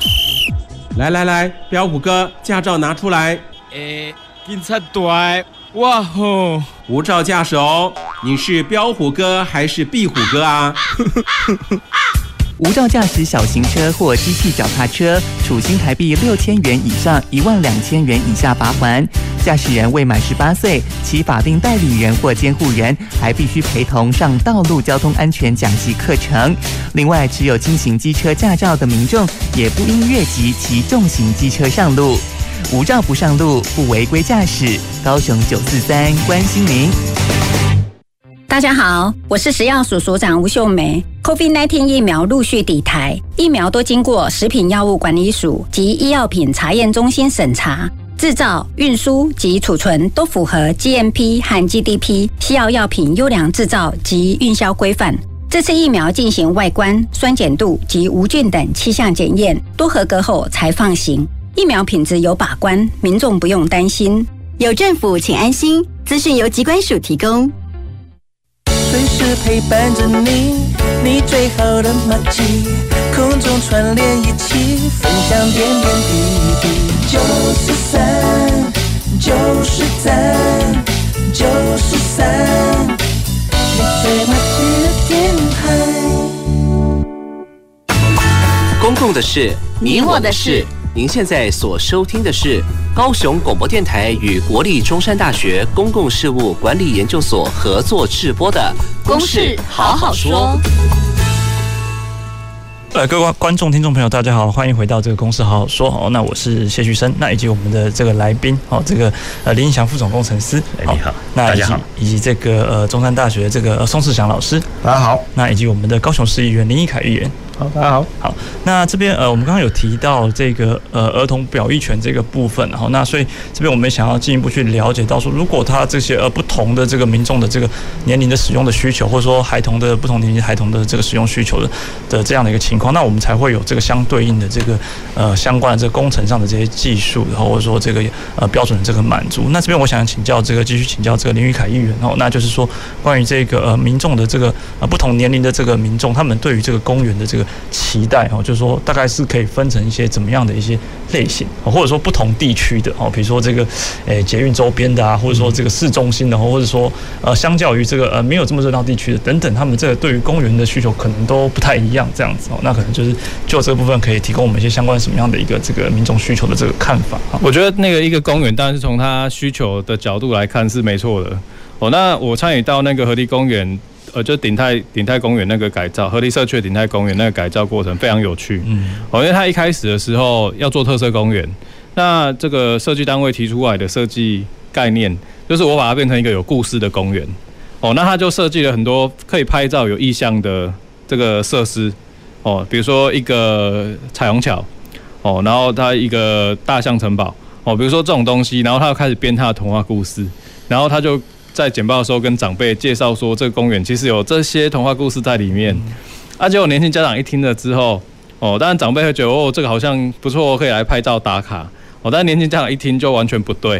[0.97, 3.37] 来来来，彪虎哥，驾照拿出来。
[3.73, 4.15] 诶，
[4.47, 6.61] 警察队，哇吼！
[6.87, 7.91] 无照驾驶哦，
[8.23, 10.73] 你是彪虎哥还是壁虎哥啊？
[12.63, 19.05] 无照驾驶小型车或机器脚踏车，处新台币六千元以上一万两千元以下罚锾。
[19.43, 26.55] 驾驶人未满十八岁，其法定代理人或监护人还必须陪同上道路交通安全讲习课程。
[26.93, 32.17] 另外，持有轻型机车驾照的民众也不应越级骑重型机车上路。
[32.71, 34.79] 无照不上路，不违规驾驶。
[35.03, 36.89] 高雄九四三关心您。
[38.47, 41.03] 大家好，我是食药署署长吴秀梅。
[41.23, 55.17] COVID-19 疫苗陆续抵台，疫苗都经过食品药物管理署及医药品查验中心审查，制造、运输及储存都符合 GMP 和 GDP 西药药品优良制造及运销规范。
[55.49, 61.25] 这次疫苗进行外观、酸碱度及无菌等七项检验，都合格后才放行。
[61.55, 64.27] 疫苗品质有把关，民众不用担心。
[64.57, 65.81] 有政府，请安心。
[66.05, 67.49] 资讯由疾管署提供。
[68.91, 70.72] 随时陪伴着你，
[71.03, 72.67] 你最好的默契，
[73.15, 76.11] 空中串联一起，分享点点滴
[76.61, 76.65] 滴。
[77.07, 77.19] 九
[77.53, 78.01] 十三，
[79.19, 79.31] 九
[79.63, 80.35] 十三，
[81.33, 81.45] 九
[81.77, 82.87] 十三，
[83.51, 85.11] 你最默契的电
[85.51, 85.61] 台。
[88.81, 90.65] 公共的事，你我的事。
[90.95, 98.71] 您现在所收听的是高雄广播电台与国立中山大学公共事务管理研究所合作制播的
[99.07, 100.55] 《公事好好说》。
[102.93, 106.11] 呃，各位观众、听众朋友，大家好，欢迎回到这个《公事好好说》哦。
[106.11, 109.11] 那我是谢旭升，那以及我们的这个来宾哦，这个
[109.43, 117.31] 呃林义祥副总工程师，你好，那大家好，以及这个呃中山大学这个宋世祥老师，大家好，那以及我们的高雄市议员林义凯议员。
[117.63, 118.05] 好，大家好。
[118.19, 127.69] 好，那这边呃，我们刚刚有提到这个呃儿童表意权这个部分，然后那所以这边我们想要进一步去了解到说，如果他这些呃不同的这个民众的这个
[128.03, 131.69] 年龄的使用的需求，或者说孩童的不同年龄孩童的这个使用需求的
[132.09, 134.77] 的这样的一个情况，那我们才会有这个相对应的这个
[135.15, 138.03] 呃相关的这个工程上的这些技术，然后或者说这个
[138.35, 139.47] 呃标准的这个满足。
[139.51, 142.67] 那这边我想请教这个继续请教这个林玉凯议员哦，那就是说
[143.01, 150.77] 关于这个呃民众的这个呃不同年龄的这个民众，他们对于这个公园的这个期待哦，就是说大概是可以分成一些怎么样的一些
[151.11, 153.65] 类型，或者说不同地区的哦，比如说这个
[154.05, 163.15] 诶捷运周边的啊，或者说这个市中心的，或者说呃相较于这个呃没有这么热闹地区的等等，他们这个对于公园的需求可能都不太一样，这样子哦，那可能就是
[163.47, 167.39] 就这个部分可以提供我们一些相关什么样的一个这个民众需求的这个看法啊？
[167.41, 171.37] 我觉得那个一个公园当然是从他需求的角度来看是没错的
[171.79, 171.89] 哦。
[171.89, 173.79] 那我参与到那个河堤公园。
[174.13, 178.61] 呃，就鼎泰鼎泰公园那个改造，河堤社区鼎泰公园那个改造过程非常有趣。
[178.65, 181.47] 嗯，哦，因为他一开始的时候要做特色公园，
[181.95, 185.17] 那这个设计单位提出来的设计概念，
[185.49, 187.27] 就是我把它变成一个有故事的公园。
[187.79, 190.71] 哦，那他就设计了很多可以拍照有意向的
[191.07, 191.91] 这个设施。
[192.43, 194.63] 哦，比如说一个彩虹桥，
[195.23, 200.23] 哦，然后它一个大象城堡，哦，比如说这种东西，然后他就开始编他的童话故事，
[200.67, 201.19] 然后他就。
[201.53, 205.79] 在简报的时候跟长辈介绍说，这个公园其实有这些童话故事在里面。
[206.37, 208.01] 啊，结果年轻家长一听了之后，
[208.39, 211.69] 哦，当然长辈会觉得哦，这个好像不错，可以来拍照打卡。
[212.01, 213.77] 哦，但年轻家长一听就完全不对，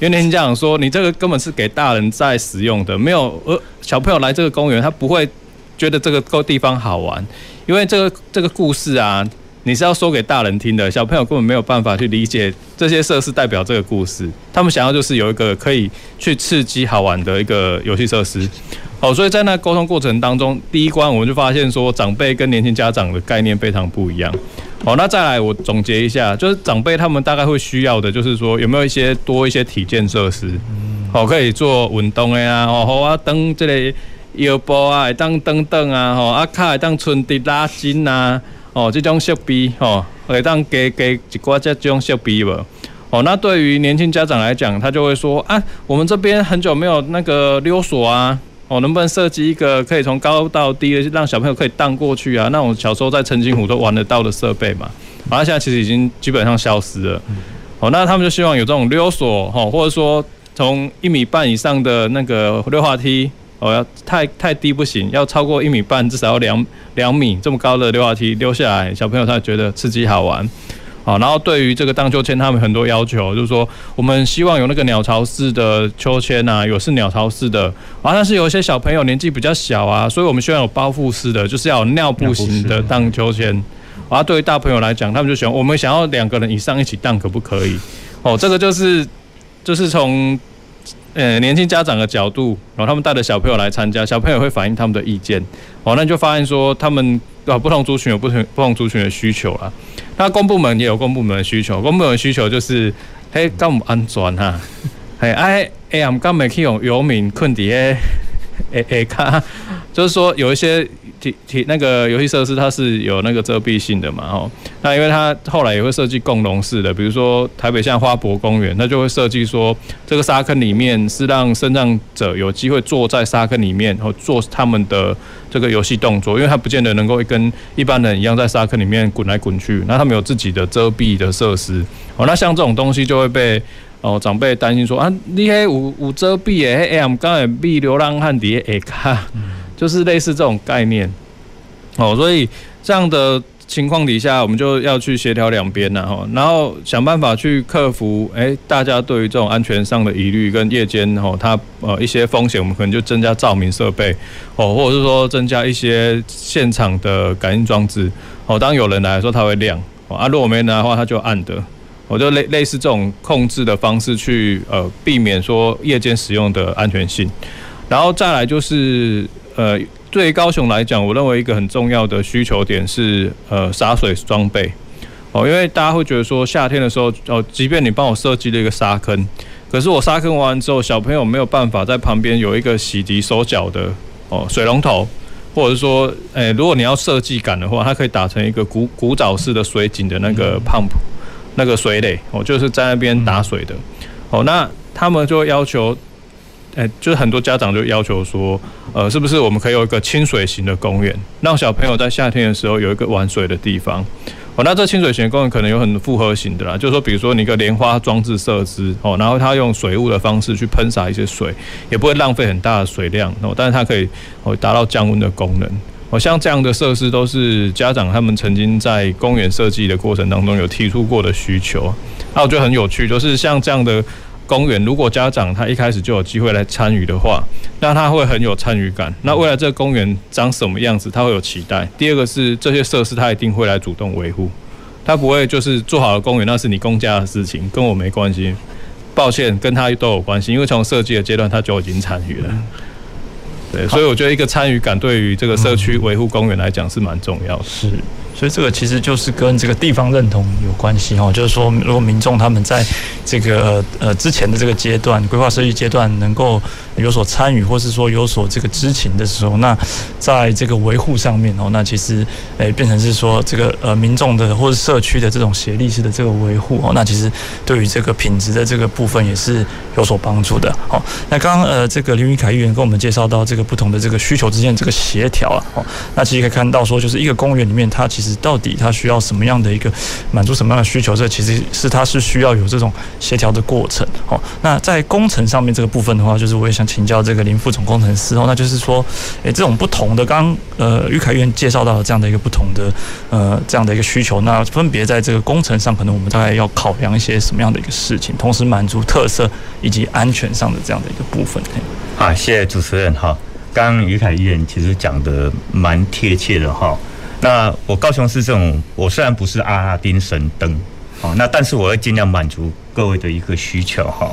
[0.00, 5.28] 为年轻家长说，你这个根本是给大人在使用的，没有呃小朋友来这个公园，他不会
[5.76, 7.24] 觉得这个地方好玩，
[7.66, 9.24] 因为这个这个故事啊。
[9.64, 14.28] 你是要说给大人听的，小朋友根本没有办法去理解这些设施代表这个故事。
[14.52, 18.48] 他们想要就是有一个可以去刺激好玩的一个游戏设施。
[18.98, 24.34] 好，所以在那沟通过程当中，第一关我们就发现说，长辈跟年轻家长的概念非常不一样。
[24.82, 30.50] 好，那再来我总结一下，就是长辈他们大概会需要的，就是说有没有一些多一些体健设施，
[31.12, 33.96] 好，可以做运动的啊，哦，好啊，登这个
[34.36, 38.40] 摇步啊，当蹬蹬啊，吼，啊，卡当春的拉筋啊。
[38.72, 42.50] 哦，这种设备哦，会当给给一挂这种设备无？
[43.10, 52.48] 哦，那对于年轻家长来讲，他就会说啊，我们这边很久没有那个溜索啊，哦，能不能设计一个可以从高到低，让小朋友可以荡过去啊？
[52.52, 54.88] 那我小时候在澄清湖都玩得到的设备嘛，
[55.28, 57.20] 啊，现在其实已经基本上消失了。
[57.80, 60.24] 哦，那他们就希望有这种溜索哈，或者说
[60.54, 63.28] 从一米半以上的那个溜滑梯
[63.60, 70.48] 哦，要太太低不行，要超过一米半，至少要两两米这么高的溜滑梯溜下来，小朋友才觉得刺激好玩。
[71.02, 77.66] 好，然后对于这个荡秋千，他们很多要求，就是说我们希望有那个鸟巢式的秋千啊，有是鸟巢式的，
[78.02, 83.62] 啊，但是有一些小朋友年纪比较小啊，所以我们希望有包覆式的，就是要有尿布型的荡秋千。
[84.08, 87.78] 啊，对于大朋友来讲，他们就喜欢，我们想要两个人以上一起荡，可不可以？
[88.22, 89.06] 哦，这个就是
[89.62, 90.38] 就是从
[91.14, 95.42] 呃年轻家长的角度，然后他们带着小朋友来参加，小朋友会反映他们的意见。
[95.82, 99.72] 哦，那你就发现说他们啊不同族群有不同不同族群的需求啦。
[100.16, 102.92] 那公部门也有公部门的需求，公部门的需求就是
[103.32, 104.60] 嘿，干唔安全哈？
[105.18, 107.96] 嘿，哎哎，我们干没去用游民困底诶
[108.72, 109.42] 诶诶卡，
[109.92, 110.86] 就是说有一些。
[111.20, 114.50] 体体那个游戏设施它是有那个遮蔽性的嘛，吼，
[114.82, 125.14] 那因为它后来也会设计共融式的，比如说台北像花博公园，它就会设计说这个沙坑里面是让身障者有机会坐在沙坑里面，然后做他们的
[125.50, 131.84] 这个游戏动作，因为它不见得能够跟一般人一样在沙坑里面滚来滚去，那他们有自己的遮蔽的设施，
[132.16, 133.62] 哦，那像这种东西就会被
[134.00, 139.26] 哦长辈担心说啊，你还有有遮蔽诶，哎呀，我们刚才被流浪汉底下卡。
[139.80, 141.10] 就是类似这种概念，
[141.96, 142.46] 哦，所以
[142.82, 154.14] 这样的情况底下，我们就要去协调两边呐，哈，然后想办法去克服，哎，大家对于这种安全上的疑虑跟夜间，哦，它呃一些风险，我们可能就增加照明设备，
[154.54, 158.12] 哦，或者是说增加一些现场的感应装置，
[158.44, 160.16] 哦，当有人来的时候，它会亮，哦。
[160.18, 161.54] 啊，如果没人来的话，它就暗的，
[162.06, 167.30] 我就类类似这种控制的方式去呃避免说夜间使用的安全性，
[167.88, 169.26] 然后再来就是。
[169.60, 169.78] 呃，
[170.10, 174.72] 对于高雄来讲，我认为一个很重要的需求点是呃洒水装备
[175.32, 179.28] 哦，因为大家会觉得说夏天的时候哦，即便你帮我设计了一个沙坑，
[179.70, 183.92] 可是我沙坑完之后，小朋友没有办法在旁边有一个洗涤手脚的
[184.30, 185.06] 哦水龙头，
[185.54, 190.88] 或者是说，诶，如果你要设计感的话，它可以打成一个古古早式的水井的那个 pump
[191.56, 193.74] 那个水垒哦，就是在那边打水的
[194.30, 195.94] 哦，那他们就会要求。
[196.76, 198.58] 哎，就是很多家长就要求说，
[198.92, 204.04] 呃，是不是我们可以有一个亲水型的公园，让小朋友在夏天的时候有一个玩水的地方？
[204.54, 211.52] 哦，那这亲水型的公园可能有很复合型的啦，就是说，比如说你一个莲花装置设施，哦，然后它用水雾的方式去喷洒一些水，
[211.90, 214.08] 也不会浪费很大的水量，哦，但是它可以
[214.44, 215.68] 哦达到降温的功能。
[216.10, 221.92] 哦，像这样的设施都是家长他们曾经在公园设计的过程当中有提出过的需求。
[222.34, 224.02] 那我觉得很有趣，就是像这样的。
[224.50, 227.40] 公园如果家长他一开始就有机会来参与的话，
[227.78, 229.14] 那他会很有参与感。
[229.22, 231.88] 那未来这个公园长什么样子，他会有期待。
[231.96, 234.50] 第二个是这些设施他一定会来主动维护，
[235.04, 238.52] 他不会就是做好了公园，那是你公家的事情，跟我没关系。
[239.14, 242.52] 抱歉，跟他都有关系，因为从设计的阶段他就已经参与了。
[243.70, 247.64] 对，所以我觉得一个参与感对于这个社区维护公园来讲是蛮重要的。
[247.64, 247.88] 是。
[248.40, 252.82] 所以这个其实就是跟这个地方认同有关系哈，就是说，如果民众他们在
[253.22, 256.58] 这个呃之前的这个阶段规划设计阶段能够
[256.96, 259.76] 有所参与，或是说有所这个知情的时候，那
[260.18, 262.26] 在这个维护上面哦，那其实
[262.56, 267.30] 诶变成是说这个呃民众的或者社区的这种协力式的这个维护哦，那其实
[267.66, 269.62] 对于这个品质的这个部分也是
[269.98, 270.74] 有所帮助的。
[270.88, 275.84] 好，那刚刚呃这个林宇凯议员跟我们介绍到这个不同的这个需求之间这个协调啊，哦，
[276.14, 278.29] 那其实可以看到说，就是一个公园里面它其实。
[278.36, 279.92] 到底他需要什么样的一个
[280.30, 281.14] 满足什么样的需求？
[281.14, 284.06] 这其实是他是需要有这种协调的过程。
[284.26, 289.04] 好，那在工程上面这个部分的话，就是我也想请教这个林副总工程师哦，那就是说，
[289.42, 292.92] 诶，这种不同的，刚刚呃于凯院介绍到的这样的一个不同的
[293.30, 299.50] 呃这样的一个需求，那分别在这个工程上，可能我们大概要考量一些什么样的一个事情，同时满足特色
[299.80, 301.62] 以及安全上的这样的一个部分。
[302.16, 303.36] 好，谢谢主持人哈。
[303.72, 306.96] 刚刚于凯议员其实讲的蛮贴切的哈。
[307.42, 310.78] 那我高雄市这种，我虽然不是阿拉丁神灯，
[311.22, 314.30] 哦，那但是我会尽量满足各位的一个需求哈。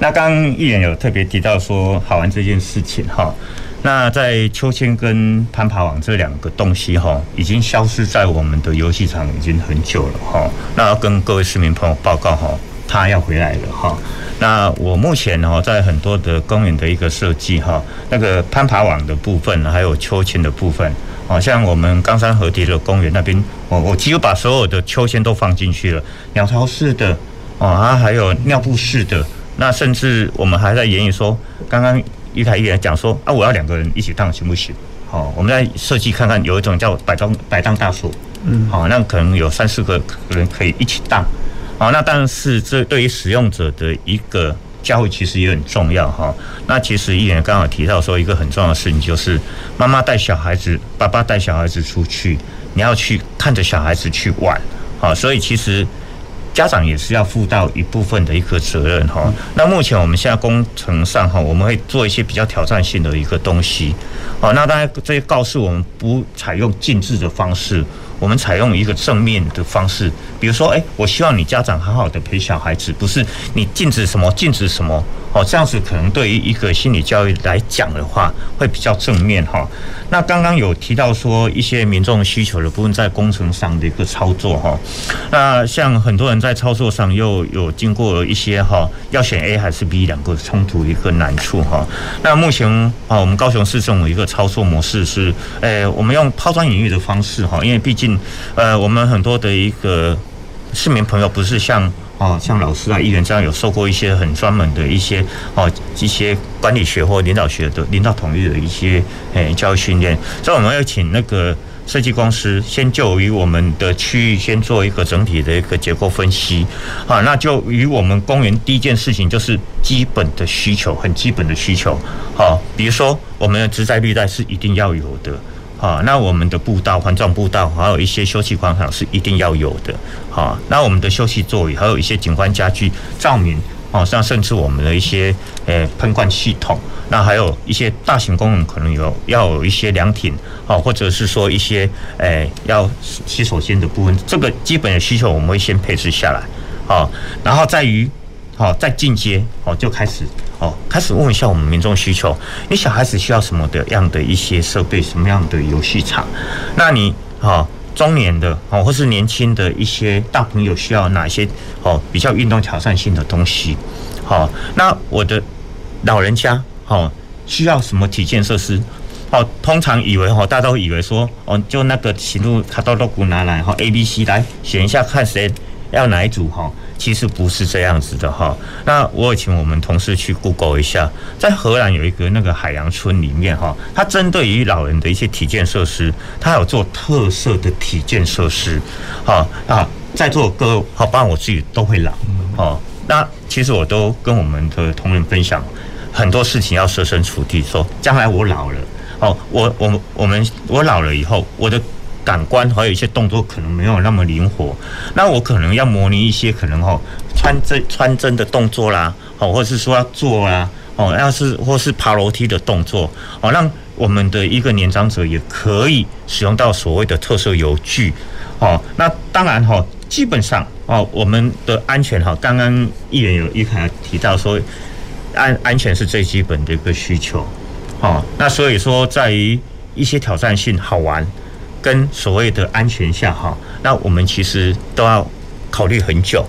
[0.00, 3.34] 那刚刚议员有特别提到说好玩这件事情哈，
[3.82, 10.48] 那在秋千跟攀爬网这两个东西哈，已经消失在我们的游戏场已经很久了哈。
[10.74, 12.48] 那要跟各位市民朋友报告哈，
[12.86, 13.98] 它要回来了哈。
[14.38, 20.90] 那我目前哈在很多的公园的一个设计哈，那个攀爬网的部分还有秋千的部分。
[21.28, 26.02] 好像我们冈山河堤的公园那边，我我几乎把所有的秋千都放进去了，
[26.32, 27.14] 鸟巢式的，
[27.58, 29.22] 啊，还有尿布式的，
[29.58, 32.02] 那甚至我们还在研议说，刚刚
[32.32, 34.74] 于凯议员讲说，啊，我要两个人一起荡行不行？
[35.10, 38.10] 好，我们在设计看看，有一种叫摆荡摆荡大锁，
[38.44, 40.00] 嗯，好，那可能有三四个
[40.30, 41.22] 人可以一起荡，
[41.78, 46.34] 好，那但是这对于使用者的一个教育其实也很重要哈。
[46.66, 49.40] 那其实议员刚好提到说，一个很重要的事情就是，
[49.76, 52.38] 妈妈带小孩子，爸爸带小孩子出去，
[52.74, 54.60] 你要去看着小孩子去玩，
[55.00, 55.86] 好，所以其实。
[56.54, 59.32] 家长也是要负到一部分的一个责任哈。
[59.54, 63.94] 那目前我们现在工程上哈，我们会做一些比较挑战性的一个东西。
[64.40, 67.84] 好，那当然这些告诉我们不采用禁止的方式，
[68.18, 70.10] 我们采用一个正面的方式。
[70.40, 75.02] 比如说，诶，我希望你家长好好的陪小孩子，不是你禁止什么禁止什么。
[75.34, 79.68] 哦，这样子可能对于一个心理教育来讲的话，会比较正面哈。
[80.08, 84.78] 那刚刚有提到说一些民众需求的部分，在工程上的一个操作哈。
[85.30, 91.86] 那像很多人在操作上又有经过一些哈，要选 A 还是 B 两个冲突一个难处哈。
[92.22, 92.66] 那目前
[93.06, 98.18] 啊，我们高雄市政府一个操作模式是，诶，我们用抛砖引玉的方式哈，因为毕竟嗯
[98.56, 100.16] 呃，我们很多的一个
[100.72, 101.92] 市民朋友不是像。
[102.18, 109.00] 哦，像老师啊、议员这样有受过一些很专门的一些哦一些管理学或领导学的领导统一的一些
[109.34, 111.56] 诶教育训练，所以我们要请那个
[111.86, 116.66] 设计公司先就于我们的区域先做一个整体的一个结构分析，
[117.06, 121.96] 啊，那就与我们公园第一件事情就是基本的需求，很基本的需求，
[122.36, 125.38] 好，比如说我们的植栽绿带是一定要有的。
[125.80, 129.94] 啊，那我们的步道、环状步道，还有一些休息广场是一定要有的。
[130.28, 133.56] 好，那我们的休息座椅，还有一些景观家具、照明，
[133.92, 135.32] 哦，像甚至我们的一些
[135.66, 136.76] 诶喷灌系统，
[137.10, 140.34] 那还有一些大型公园可能有要有一些凉亭，
[140.66, 146.42] 哦，或者是说一些诶要洗手间的部分，这个基本的需求我们会先配置下来。
[146.92, 147.08] 啊，
[147.44, 148.10] 然后在于。
[148.58, 150.24] 好，再进阶，哦，就开始，
[150.58, 152.36] 哦，开始问一下我们民众需求。
[152.68, 156.26] 你小孩子需要什么的样的一些设备，什么样的游戏场？
[156.74, 161.48] 那你，哈，中年的，哦，或是年轻的一些大朋友需要哪些，
[161.84, 163.76] 哦，比较运动挑战性的东西？
[164.24, 165.40] 好，那我的
[166.02, 167.08] 老人家，哦，
[167.46, 168.82] 需要什么体健设施？
[169.30, 175.48] 哦，通常以为，哦，大家都以为说，哦，就那个行路卡多罗古拿来，哈，A、B、C 来选一下，看谁
[175.92, 176.68] 要哪一组，哈。
[176.98, 188.82] 其实不是这样子的哈，那我也请我们同事去 Google 一下，在荷兰有一个那个海洋村里面哈，它针对于老人的一些体健设施，它有做特色的体健设施，
[189.24, 192.12] 哈啊，在座各位好，包括我自己都会老，
[192.56, 195.64] 哦，那其实我都跟我们的同仁分享，
[196.12, 198.80] 很多事情要设身处地说，将来我老了，
[199.20, 201.80] 哦，我我我们我老了以后，我的。
[202.28, 204.76] 感官还有一些动作可能没有那么灵活，
[205.14, 207.00] 那我可能要模拟一些可能哦
[207.34, 213.10] 穿针穿针的动作啦，哦或者是说要做啦，哦要是或是爬楼梯的动作，
[213.40, 218.12] 哦让我们的一个年长者也可以使用到所谓的特色游具，
[218.58, 224.60] 哦那当然哈，基本上哦我们的安全哈，刚刚议员有一开提到说
[225.34, 227.46] 安安全是最基本的一个需求，
[228.02, 229.58] 哦那所以说在于
[229.94, 231.26] 一些挑战性好玩。
[231.80, 235.26] 跟所谓的安全下哈，那我们其实都要
[235.70, 236.44] 考虑很久。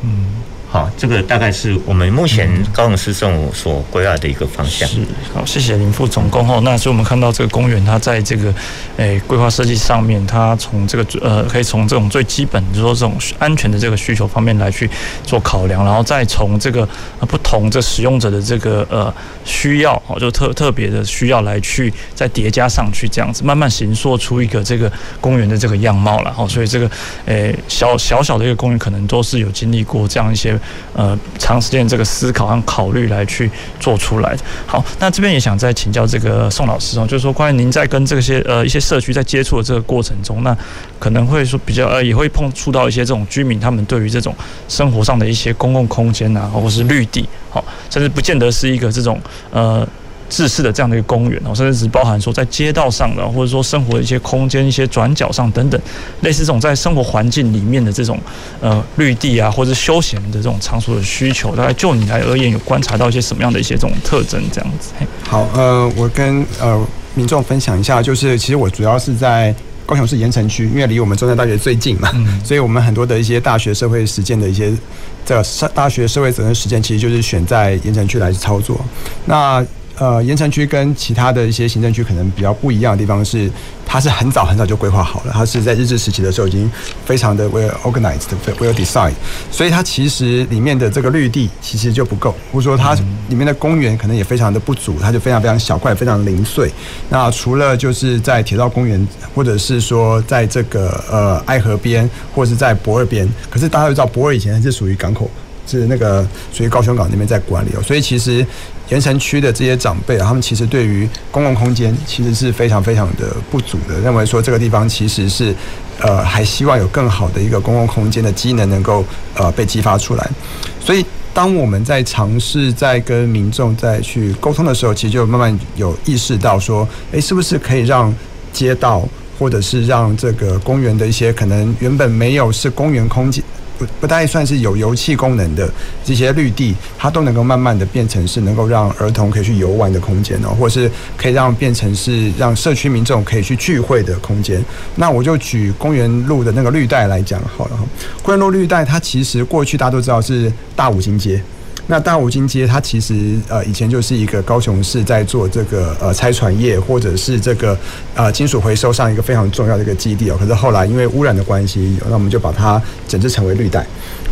[0.71, 4.87] 好，这个大概是我们目前高雄市政府所规划的一个方向。
[4.87, 4.99] 是，
[5.33, 6.61] 好，谢谢林副总工哦。
[6.63, 8.53] 那所以我们看到这个公园，它在这个
[8.97, 14.87] 诶规划设计上面，它从这个呃，可以从这种最基本，就是说这种安全的这个需求方面来去
[15.23, 16.87] 做考量，然后再从这个
[17.21, 19.11] 不同这使用者的这个呃
[19.43, 26.31] 需要哦，就特特别的需要来去再叠加上去，这样子慢慢形塑出一个这个公园的这个样貌了。
[26.37, 26.87] 哦，所以这个
[27.25, 30.58] 诶小小小的一个公园，可能都是有经历过这样一些。
[30.93, 33.49] 呃，长时间这个思考和考虑来去
[33.79, 34.43] 做出来的。
[34.65, 40.55] 好，那这边也想再请教这个宋老师哦，就是说关于您在跟这些呃一些社区在接触的这个过程中，那
[40.97, 44.35] 可能会说比较呃也会碰触到一些这种居民他们对于这种
[44.67, 49.19] 生活上的一些公共空间啊，或是绿地，好，甚至不见得是一个这种
[49.51, 49.87] 呃。
[50.29, 55.81] 制式的这样的一个公园哦，甚至只包含说在街道上的，或者说生活的一些空间、一些转角上等等，
[56.21, 58.17] 类似这种在生活环境里面的这种
[58.61, 64.41] 呃绿地啊，或者休闲的这种场所的需求，大概就你来而言，有观察到一些什么样的一些这种特征？
[64.51, 64.91] 这样子。
[65.23, 66.79] 好，呃，我跟呃
[67.15, 69.53] 民众分享一下，就是其实我主要是在
[69.85, 74.71] 高雄市盐城区，因为离我们中山大学最近嘛，嗯、所以我们很多的一些大学社会实践的一些
[75.25, 78.79] 这个大学社会责任实践，其实就是选在盐城区来操作。
[79.25, 79.65] 那
[79.99, 83.51] 呃，盐城区跟其他的一些行政区可能比较不一样的地方是，
[83.85, 86.71] 它是很早很早就规划好了，它是在日治时期的时候已经
[87.05, 89.11] 非常的 well organized、well designed，
[89.51, 92.93] 所以它其实里面的这个绿地其实就不够，或者说它
[93.27, 96.71] 里面的公园可能也非常的不足，它就非常非常小块，非常零碎。
[97.09, 105.29] 那除了就是在铁道公园，或者是说在这个呃爱河边，或者是在博尔边，可是大家都知道博尔以前是属于港口。
[105.67, 108.43] 是那个属于高雄港那边在管理哦，所以其实
[108.89, 115.53] 盐城区的这些长辈啊，他们其实对于公共空间其实是非常非常的不足的，认为说这个地方其实是
[115.99, 120.29] 呃还希望有更好的一个公共空间的机能能够呃被激发出来。
[120.79, 128.13] 所以当我们在尝试在跟民众在去沟通的时候，其实就慢慢有意识到说，诶，是不是可以让
[128.51, 133.43] 街道或者是让这个公园的一些可能原本没有是公园空间。
[133.79, 135.67] 不不太算是有油气功能的
[136.03, 144.63] 这些绿地，它都能够慢慢的变成是能够让儿童可以去游玩的空间哦，或是可以让变成是让社区民众可以去聚会的空间。
[144.95, 147.79] 那我就举公园路的那个绿带来讲好了。
[148.21, 151.41] 公园路绿带它其实过去大家都知道是大五金街。
[151.91, 157.75] 那大武金街，它其实呃以前就是一个高雄市在做这个呃拆船业或者是这个
[158.13, 160.37] 呃金属回收上一个非常重要的一个基地哦。
[160.39, 163.83] 可是后来因为污染的关系，那我们就把它整治成为绿带。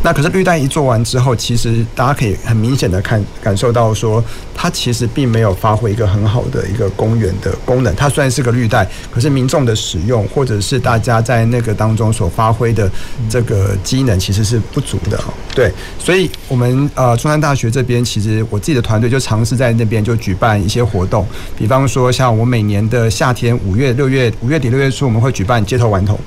[0.03, 4.23] 那可是绿带一做完之后，其实大家可以很明显的看感受到说，
[4.55, 7.93] 它其实并没有发挥一个很好的一个公园的功能。
[7.95, 12.89] 它虽然是个绿带，可是民众的使用或者是大家在那个当中所发挥的
[13.29, 15.19] 这个机能其实是不足的。
[15.53, 15.69] 对，
[15.99, 17.57] 所以我们呃中山大。
[17.57, 21.25] 学这边其实我自己的团队就尝试在那边就举办一些活动，
[21.57, 26.19] 比方说像我每年的夏天五月、六月、五月底六月初，我们会举办街头玩童。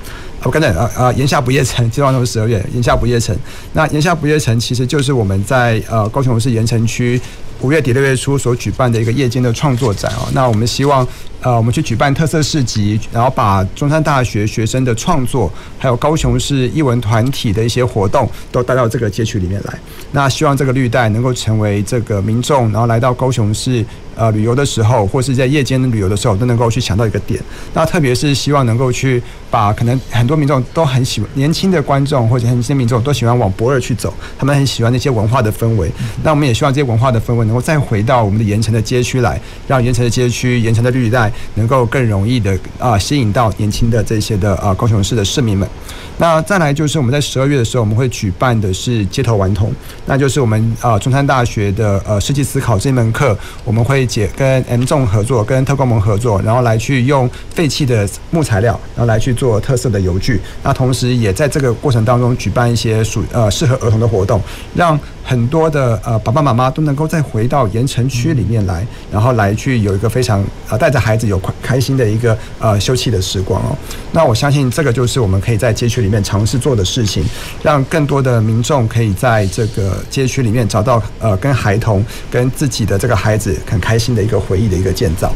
[0.43, 3.35] 我刚才啊啊，炎夏不夜城，街头顽童十二月，炎夏不夜城。
[3.73, 7.19] 那炎夏不夜城其实就是我们在呃高雄市盐城区
[7.61, 10.27] 五月底六月初所举办的一个夜间的创作展哦。
[10.33, 11.07] 那我们希望。
[11.43, 19.73] 呃，我们去举办特色市集，然后把中山大学学生的创作，还有高雄市艺文团体的一些活动，都带到这个街区里面来。
[20.11, 23.83] 那希望这个绿带能够成为这个民众，然后来到高雄市
[24.15, 27.39] 呃旅游的时候，或是在夜间旅游的时候，都能够去抢到一个点。
[27.73, 35.91] 那特别是希望能够去把可能很多民众都很喜欢，年轻的观众或者很年轻民众都喜欢往博尔去走，他们很喜欢那些文化的氛围。
[36.23, 41.31] 那我们也希望这些文化的氛围能够再回到我们的盐城的街区来，让盐城的街区、盐城的绿带。
[41.55, 45.67] 能够更容易的啊吸引到年轻的这些的啊高雄市的市民们。
[46.17, 49.73] 那再来就是我们在十二月的时候，我们会举办的是街头顽童，
[50.05, 60.39] 那就是我们啊中山大学的呃设计思考这门课，我们会解跟 M 众合作，跟特工盟合作，然后来去用废弃的木材料，然后来去做特色的油具。
[60.63, 64.41] 那同时也在这个过程当中举办一些属呃适合儿童的活动，
[64.75, 64.99] 让
[65.31, 73.77] 很多的呃爸爸妈妈都能够再回到盐城区里面来，然后来去有一个非常呃带着孩子有快开心的一个呃休憩的时光哦。
[74.11, 77.23] 那我相信这个就是我们可以在街区里面尝试做的事情，
[77.63, 85.31] 让更多的民众可以在这个街区里面找到呃跟孩童跟自己的这个孩子很开心的一个回忆的一个建造。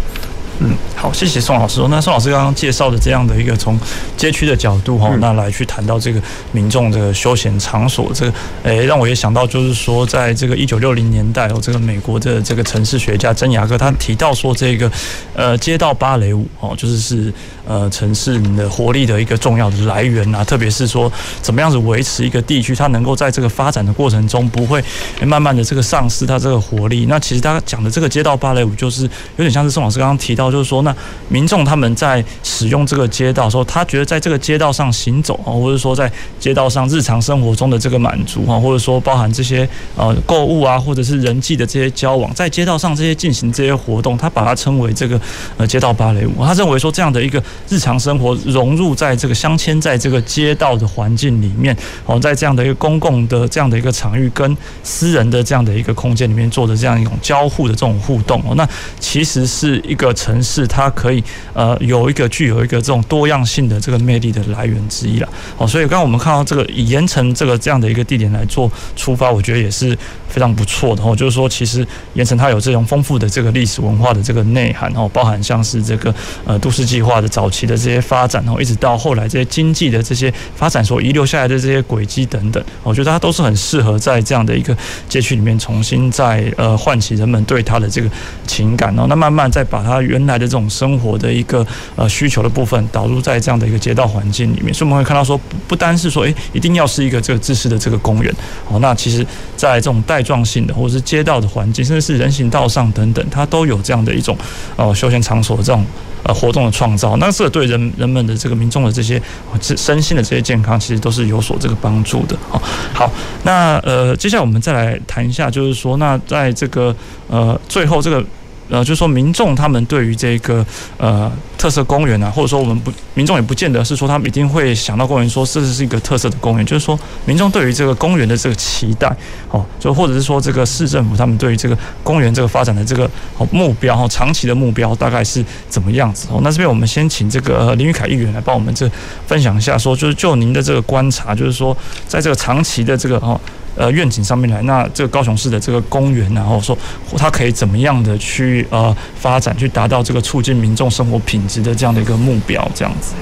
[0.59, 1.85] 嗯，好，谢谢宋老师。
[1.89, 3.77] 那宋老师刚刚介绍的这样的一个从
[4.15, 6.21] 街区的角度哈，那来去谈到这个
[6.53, 8.33] 民众的休闲场所，这个
[8.63, 14.89] 诶，让我也想到就是说，在这个一九六零年代哦，这个美国的这个城市学家珍雅哥他提到说，这个
[15.33, 17.33] 呃街道芭蕾舞哦，就是是
[17.67, 24.81] 呃城市的活力的一个重要的来源啊，特别是说怎么样子维持一个地区，它能够在这个发展的过程中不会
[25.25, 27.07] 慢慢的这个丧失它这个活力。
[27.09, 30.44] 那其实他讲的这个街道芭蕾舞，就是有点像是宋老师刚刚提到。
[30.51, 30.95] 就是说，那
[31.29, 45.19] 民众他们在使用这个街道的时候，他觉得在这个街道上行走啊，或者说在街道上日常生活中的这个满足啊，或者说包含这些呃购物啊，或者是人际的这些交往，在街道上这些进行这些活动，他把它称为这个
[45.57, 46.45] 呃街道芭蕾舞。
[46.45, 51.75] 他认为说，这样的一个日常生活融入在这个镶嵌在这个街道的环境里面，
[52.05, 58.67] 哦，在这样的一个公共的这样的一个场域跟私人的这样的一个空间里面做的这样一种交互的这种互动哦，那
[58.99, 60.34] 其实是一个成。
[60.35, 61.23] 城市它可以
[61.53, 71.15] 呃有一个具有一个这种多样性的这个魅力的来源之一了哦，所以刚刚我们看到这个盐城这个这样的一个地点来做出发，我觉得也是非常不错的哦。
[71.15, 76.13] 就是说，其实盐城它有这种丰富的这个历史文化的这个内涵哦，包含像是这个
[76.43, 84.75] 呃都市计划的早期的这些发展哦，一直到后来这些经济的这些发展所遗留下来的这些轨迹等等，我觉得它都是很适合在这样的一个
[85.07, 88.09] 街区里面重新再呃唤起人们对它的这个
[88.45, 89.05] 情感哦。
[89.07, 91.65] 那慢慢再把它原来的这种生活的一个
[91.95, 98.33] 呃需求的部分导入在这样的一个街道环境里面，所以我们会看到说，不单是说，诶，一定要是一个这个自私的这个公园，
[98.69, 104.37] 哦，那其实在这种带状性的或者是街道的环境，甚至是人行道上等等，它都有这样的一种
[104.75, 105.85] 呃休闲场所的这种。
[106.27, 109.21] 呃，活动的创造，那这对人人们的这个民众的这些
[109.61, 112.35] 身心的这些健康，其实都是有所这个帮助的。
[112.49, 112.59] 好，
[112.95, 113.11] 好，
[113.43, 116.95] 那呃，接下来我们再来谈一下，就是说，那在这个
[117.27, 118.25] 呃最后这个。
[118.69, 120.65] 呃，就是说民众他们对于这个
[120.97, 129.07] 呃特色公园啊，或者说我们不民众也不见得是说他们一定会想到公园说这是一个特色的公园，就是说民众对于这个公园的这个期待，
[129.51, 133.09] 哦，就或者是说这个市政府他们对于这个公园这个发展的这个
[133.51, 136.39] 目标哈，长期的目标大概是怎么样子哦？
[136.43, 138.89] 那这边我们先请这个林玉凯议员来帮我们这
[139.27, 141.75] 分享一下，说就是就您的这个观察，就是说
[142.07, 143.39] 在这个长期的这个哦。
[143.75, 146.77] 呃，愿景上面来，那这个高雄市的这个公园，然后说
[147.17, 153.13] 它可以怎么样的去呃发展，去达到这个促进民众生活品质的这样的一个目标，这样子。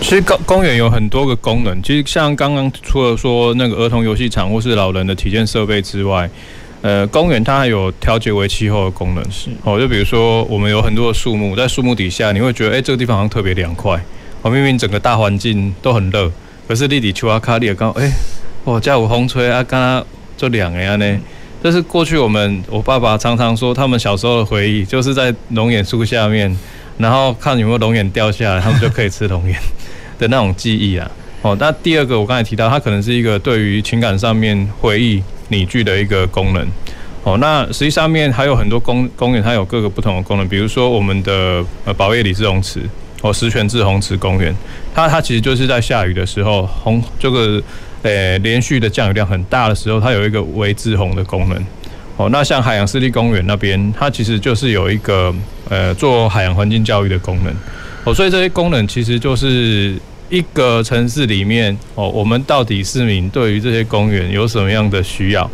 [0.00, 6.28] 其实公公园有很多个功能，其实像刚刚除了说那个儿童游戏场或是老人的体验设备之外，
[6.82, 9.24] 呃，公园它还有调节为气候的功能。
[9.30, 13.98] 是哦，就比如说我们有很多的树木，在树木底下，你会觉得哎、欸，这个地方好像特别凉快。
[14.42, 16.30] 哦，明明整个大环境都很热，
[16.68, 18.10] 可是立底丘阿卡利尔刚哎。
[18.64, 20.04] 哦，家有风吹啊，刚刚
[20.36, 21.20] 就两个呀呢。
[21.62, 26.54] 这是过去我们我爸爸常常说，他们小时候的回忆，就是在龙眼树下面，
[26.98, 29.58] 然后看有没有龙眼掉下来，他们就可以吃龙眼
[30.18, 31.10] 的那种记忆啊。
[31.42, 36.66] 哦，那第二个我刚才提到，它可能是一个对于情感上面回忆拟具的一个功能。
[37.22, 42.80] 哦，那实际上面还有很多公公园，它有各个不同的功能，比如说我们的呃宝叶李志红池，
[43.22, 44.54] 哦石泉志红池公园，
[44.94, 47.62] 它它其实就是在下雨的时候红这个。
[48.04, 51.66] 诶、连续的降雨量很大的时候，它有一个微滞洪的功能。
[52.16, 55.34] 哦，那像海洋湿地公园那边，它其实就是有一个
[55.68, 57.52] 呃做海洋环境教育的功能。
[58.04, 59.96] 哦，所以这些功能其实就是
[60.30, 65.50] 一个城市里面哦，我们到底市民对于这些公园有什么样的需要？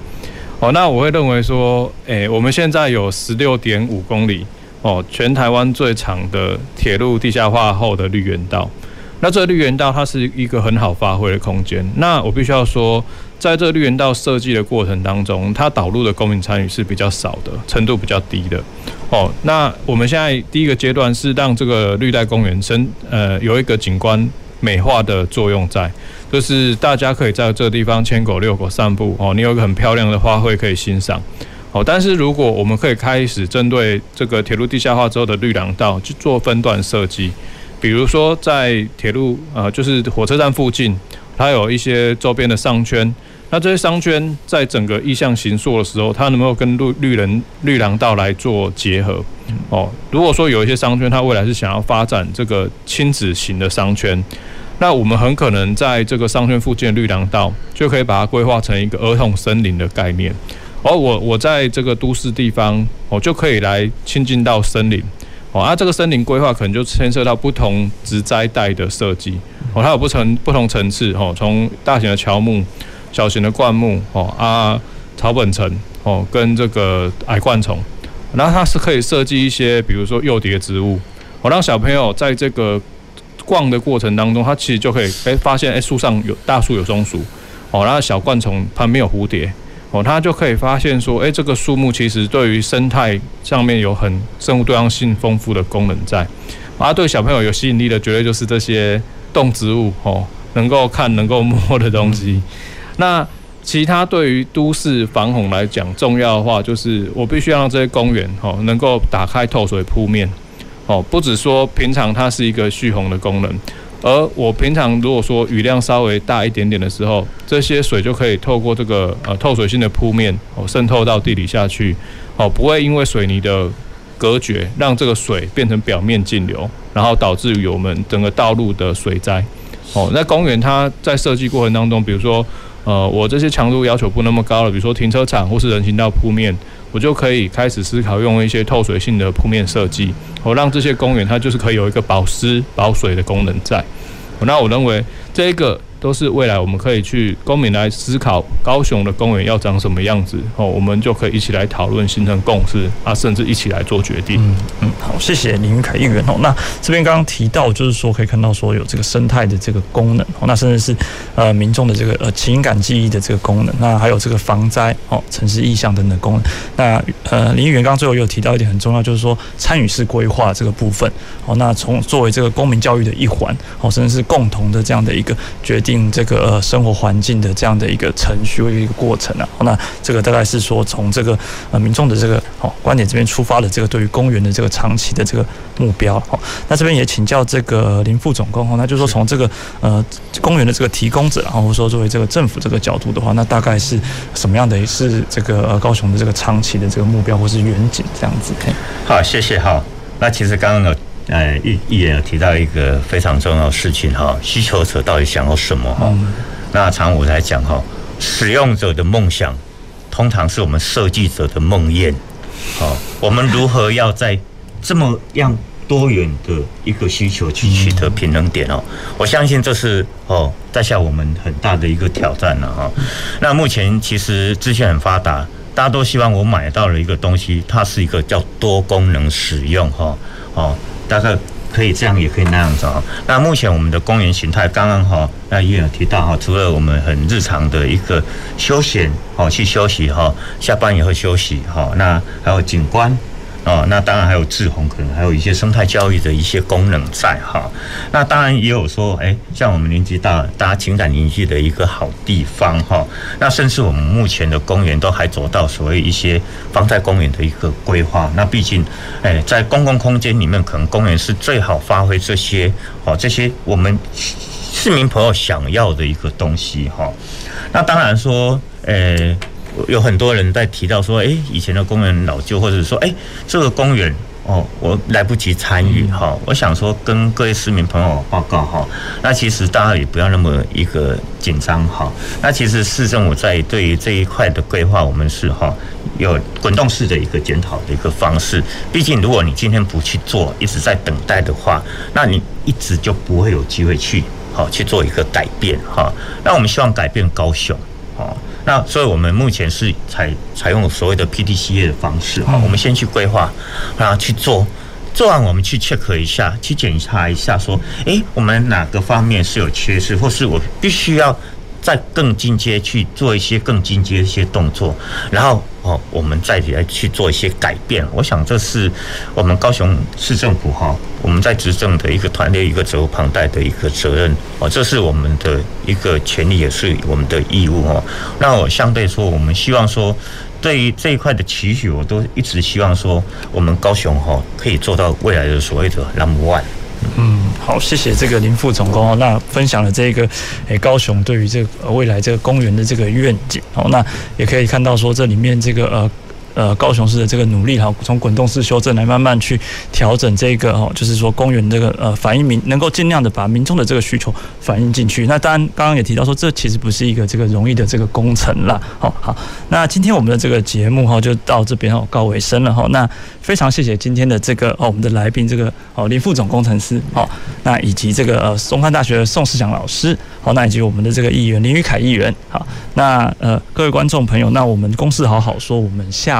[0.59, 4.45] 哦，那我会认为说，诶、我们现在有十六点五公里
[4.83, 8.69] 哦，全台湾最长的铁路地下化后的绿园道。
[9.21, 11.87] 那这个绿园道它是一个很好发挥的空间。
[11.97, 13.05] 那我必须要说，
[13.39, 18.63] 在这个绿园道设计的过程当中，它导入的公民参与是比较少的，程度比较低的。
[19.11, 24.29] 哦，那我们现在第一个阶段是让这个绿带公园生呃有一个景观
[24.61, 25.91] 美化的作用在，
[26.33, 31.21] 就是大家可以在这个地方牵狗遛狗散步哦，你有一个很漂亮的花卉可以欣赏。
[31.73, 37.31] 哦，但是如果我们可以开始针对这个铁路地下化之后的绿廊道去做分段设计。
[37.81, 40.95] 比如说，在铁路呃，就是火车站附近，
[41.37, 43.15] 它有一些周边的商圈。
[43.53, 49.25] 那这些商圈在整个意向形塑的时候，它能不能跟绿绿人绿廊道来做结合？
[49.71, 54.23] 哦，如果说有一些商圈，它未来是想要发展这个亲子型的商圈，
[54.79, 60.33] 那我们很可能在这个商圈附近的绿廊道，就可以把它规划成一个儿童森林的概念。
[60.83, 65.03] 而我我在这个都市地方，我就可以来亲近到森林。
[65.53, 69.37] 哦，啊，这个森林规划可能就牵涉到不同植栽带的设计，
[69.75, 72.65] 哦，它有不同不同层次，哦，从大型的乔木、
[73.11, 74.81] 小型的灌木，哦啊，
[75.17, 75.69] 草本层，
[76.05, 77.77] 哦，跟这个矮灌丛，
[78.33, 81.01] 然后它是可以设计一些，比如说诱蝶植物，
[81.43, 82.81] 哦，让小朋友在这个
[83.45, 87.21] 逛的过程当中，他其实就可以诶发现，诶树上有大树有松鼠，
[87.73, 89.53] 哦，然后小灌丛旁边有蝴蝶。
[89.93, 96.27] 哦，他就可以发现说，诶，这个树木其实对于生态上面有很生物多样性丰富的功能在。
[96.79, 100.25] 啊，对小朋友有吸引力的，绝对就是这些动植物哦，
[100.55, 102.41] 能够看、能够摸的东西。
[102.97, 103.27] 那
[103.63, 110.31] 其他对于都市防洪来讲，重要的话就是，我必须要让这些公园哦，能够打开透水铺面。
[110.87, 113.55] 哦，不只说平常它是一个蓄洪的功能。
[114.03, 121.95] 而我平常如果说雨量稍微大一点点的时候，这些水就可以透过这个呃透水性的铺面哦渗透到地底下去，
[122.37, 123.69] 哦不会因为水泥的
[124.17, 129.45] 隔绝让这个水变成表面径流，然后导致于我们整个道路的水灾。
[129.93, 132.45] 哦，那公园它在设计过程当中，比如说
[132.85, 136.57] 呃我这些强度要求不那么高了，比如说停车场或是人行道铺面。
[136.93, 140.13] 我就可以开始思考用一些透水性的铺面设计，
[140.43, 143.85] 我让这些公园它就是可以有一个保湿保水的功能在。
[144.41, 154.41] 那我认为这个都是未来我们可以去公民来思考高雄的公园要长什么样子哦，我们就可以一起来讨论，形成共识啊，甚至一起来做决定。
[154.41, 156.37] 嗯嗯，好，谢谢林云凯议员哦。
[156.41, 160.97] 那这边刚刚提到，就是说可以看到说有这个生态的这个功能哦，那甚至是
[161.35, 166.43] 呃民众的这个呃情感记忆的这个功能，那还有这个防灾哦、城市意向等等功能。
[166.77, 171.11] 那呃林议员刚刚最后又提到一点很重要，就是说参与式规划这个部分
[171.45, 179.49] 哦，那从作为这个公民教育的一环哦，甚至是共同的这样的一个决定这个呃生活环境的这样的一个程序或一个过程啊。
[179.63, 181.39] 那这个大概是说从这个
[181.71, 185.45] 呃民众的这个哦观点这边出发的这个对于公园的这个长期的这个
[185.79, 186.39] 目标哦。
[186.69, 190.05] 那这边也请教这个林副总工哦，那就是说从这个呃
[190.41, 193.99] 公园的这个提供者，然后说作为这个政府这个角度的话，那大概是
[194.35, 198.53] 什么样的是这个呃高雄的这个长期的这个目标或是远景这样子？
[199.07, 199.83] 好，谢谢哈。
[200.19, 200.99] 那其实刚刚有
[201.29, 206.13] 呃议议员有提到一个非常重要的事情哈，需求者到底想要什么哈？
[206.73, 207.83] 那常我来讲哈，
[208.19, 209.57] 使用者的梦想
[210.11, 212.15] 通常是我们设计者的梦魇。
[212.79, 214.39] 好，我们如何要在
[214.83, 215.57] 这么样
[215.89, 216.55] 多元的
[216.85, 218.83] 一个需求去取得平衡点哦？
[219.17, 222.91] 我相信这是哦，在下我们很大的一个挑战了哈。
[223.41, 230.17] 那目前其实资讯很发达，大家都希望我买到了一个东西，它是一个叫多功能使用哈
[230.55, 230.77] 哦，
[231.11, 231.37] 大概
[231.73, 233.03] 可以这样，也可以那样子啊。
[233.27, 238.23] 那目前我们的公园形态，刚刚哈那也有提到哈，除了我们很日常的一个
[238.57, 243.11] 休闲哦，去休息哈，下班以后休息哈，那还有景观。
[243.65, 247.71] 哦，那当然还有志宏，可能还有一些生态教育的一些功能在哈。
[248.11, 253.07] 那当然也有说，哎，像我们年纪大，大家情感凝聚的一个好地方哈。
[253.39, 256.41] 那甚至我们目前的公园都还走到所谓一些
[256.73, 258.33] 防灾公园的一个规划。
[258.35, 258.83] 那毕竟，
[259.23, 262.73] 哎，在公共空间里面，可能公园是最好发挥这些
[263.05, 267.13] 哦，这些我们市民朋友想要的一个东西哈。
[267.73, 269.37] 那当然说，哎。
[269.89, 273.15] 有很多人在提到说，哎，以前的公园老旧，或者说，哎，
[273.47, 274.15] 这个公园
[274.45, 276.37] 哦，我来不及参与哈。
[276.45, 278.87] 我想说，跟各位市民朋友报告哈。
[279.23, 282.11] 那其实大家也不要那么一个紧张哈。
[282.43, 285.73] 那其实市政府在对于这一块的规划，我们是哈
[286.19, 288.63] 有滚动式的一个检讨的一个方式。
[288.93, 291.81] 毕竟，如果你今天不去做，一直在等待的话，
[292.13, 296.13] 那你一直就不会有机会去好去做一个改变哈。
[296.43, 297.79] 那我们希望改变高雄
[298.17, 298.35] 哈。
[298.71, 303.51] 那所以，我们目前是采采用所谓的 PDCA 的方式哈，我们先去规划，
[303.99, 304.65] 然后去做，
[305.13, 311.37] 做完我们去 check 一下，去检查一下，说，诶，我们哪个方面是有缺失，或是我必须要。
[311.83, 314.95] 再更进阶去做一些更进阶一些动作，
[315.31, 318.07] 然后哦，我们再来去做一些改变。
[318.13, 318.91] 我想这是
[319.35, 328.03] 我们高雄市政府哈，我们在执政的一个团队一个责无旁贷的一个责任哦，这是我们的一个权利，也是我们的义务哦。
[328.39, 330.15] 那我相对说，我们希望说，
[330.61, 336.63] 对于这一块的期许，我都一直希望说，我们高雄哈可以做到未来的所谓的 number one。
[337.17, 340.29] 嗯，好，谢谢这个林副总工哦，那分享了这个
[340.69, 344.05] 诶高雄对于这个未来这个公园的这个愿景哦，那
[344.37, 346.11] 也可以看到说这里面这个呃。
[346.55, 349.59] 呃，高雄市的这个努力哈，从滚动式修正来慢慢去
[349.93, 355.27] 调整这个哦，就是说公园这个呃反映民能够尽量的把民众的这个需求反映进去。
[355.29, 358.81] 那当然，刚刚也提到说，这其实不是一个这个容易的这个工程啦。
[358.99, 359.37] 好，好，
[359.69, 362.85] 那今天我们的这个节目哈就到这边哦告尾声了哈。
[362.91, 363.09] 那
[363.41, 367.31] 非常谢谢今天的这个哦我们的来宾这个哦林副总工程师好，
[367.63, 376.40] 那以及这个呃中山大学的宋世祥老师好，那以及我们的这个议员林宇凯议员好，那呃各位观众朋友，那我们公事好好说，我们下。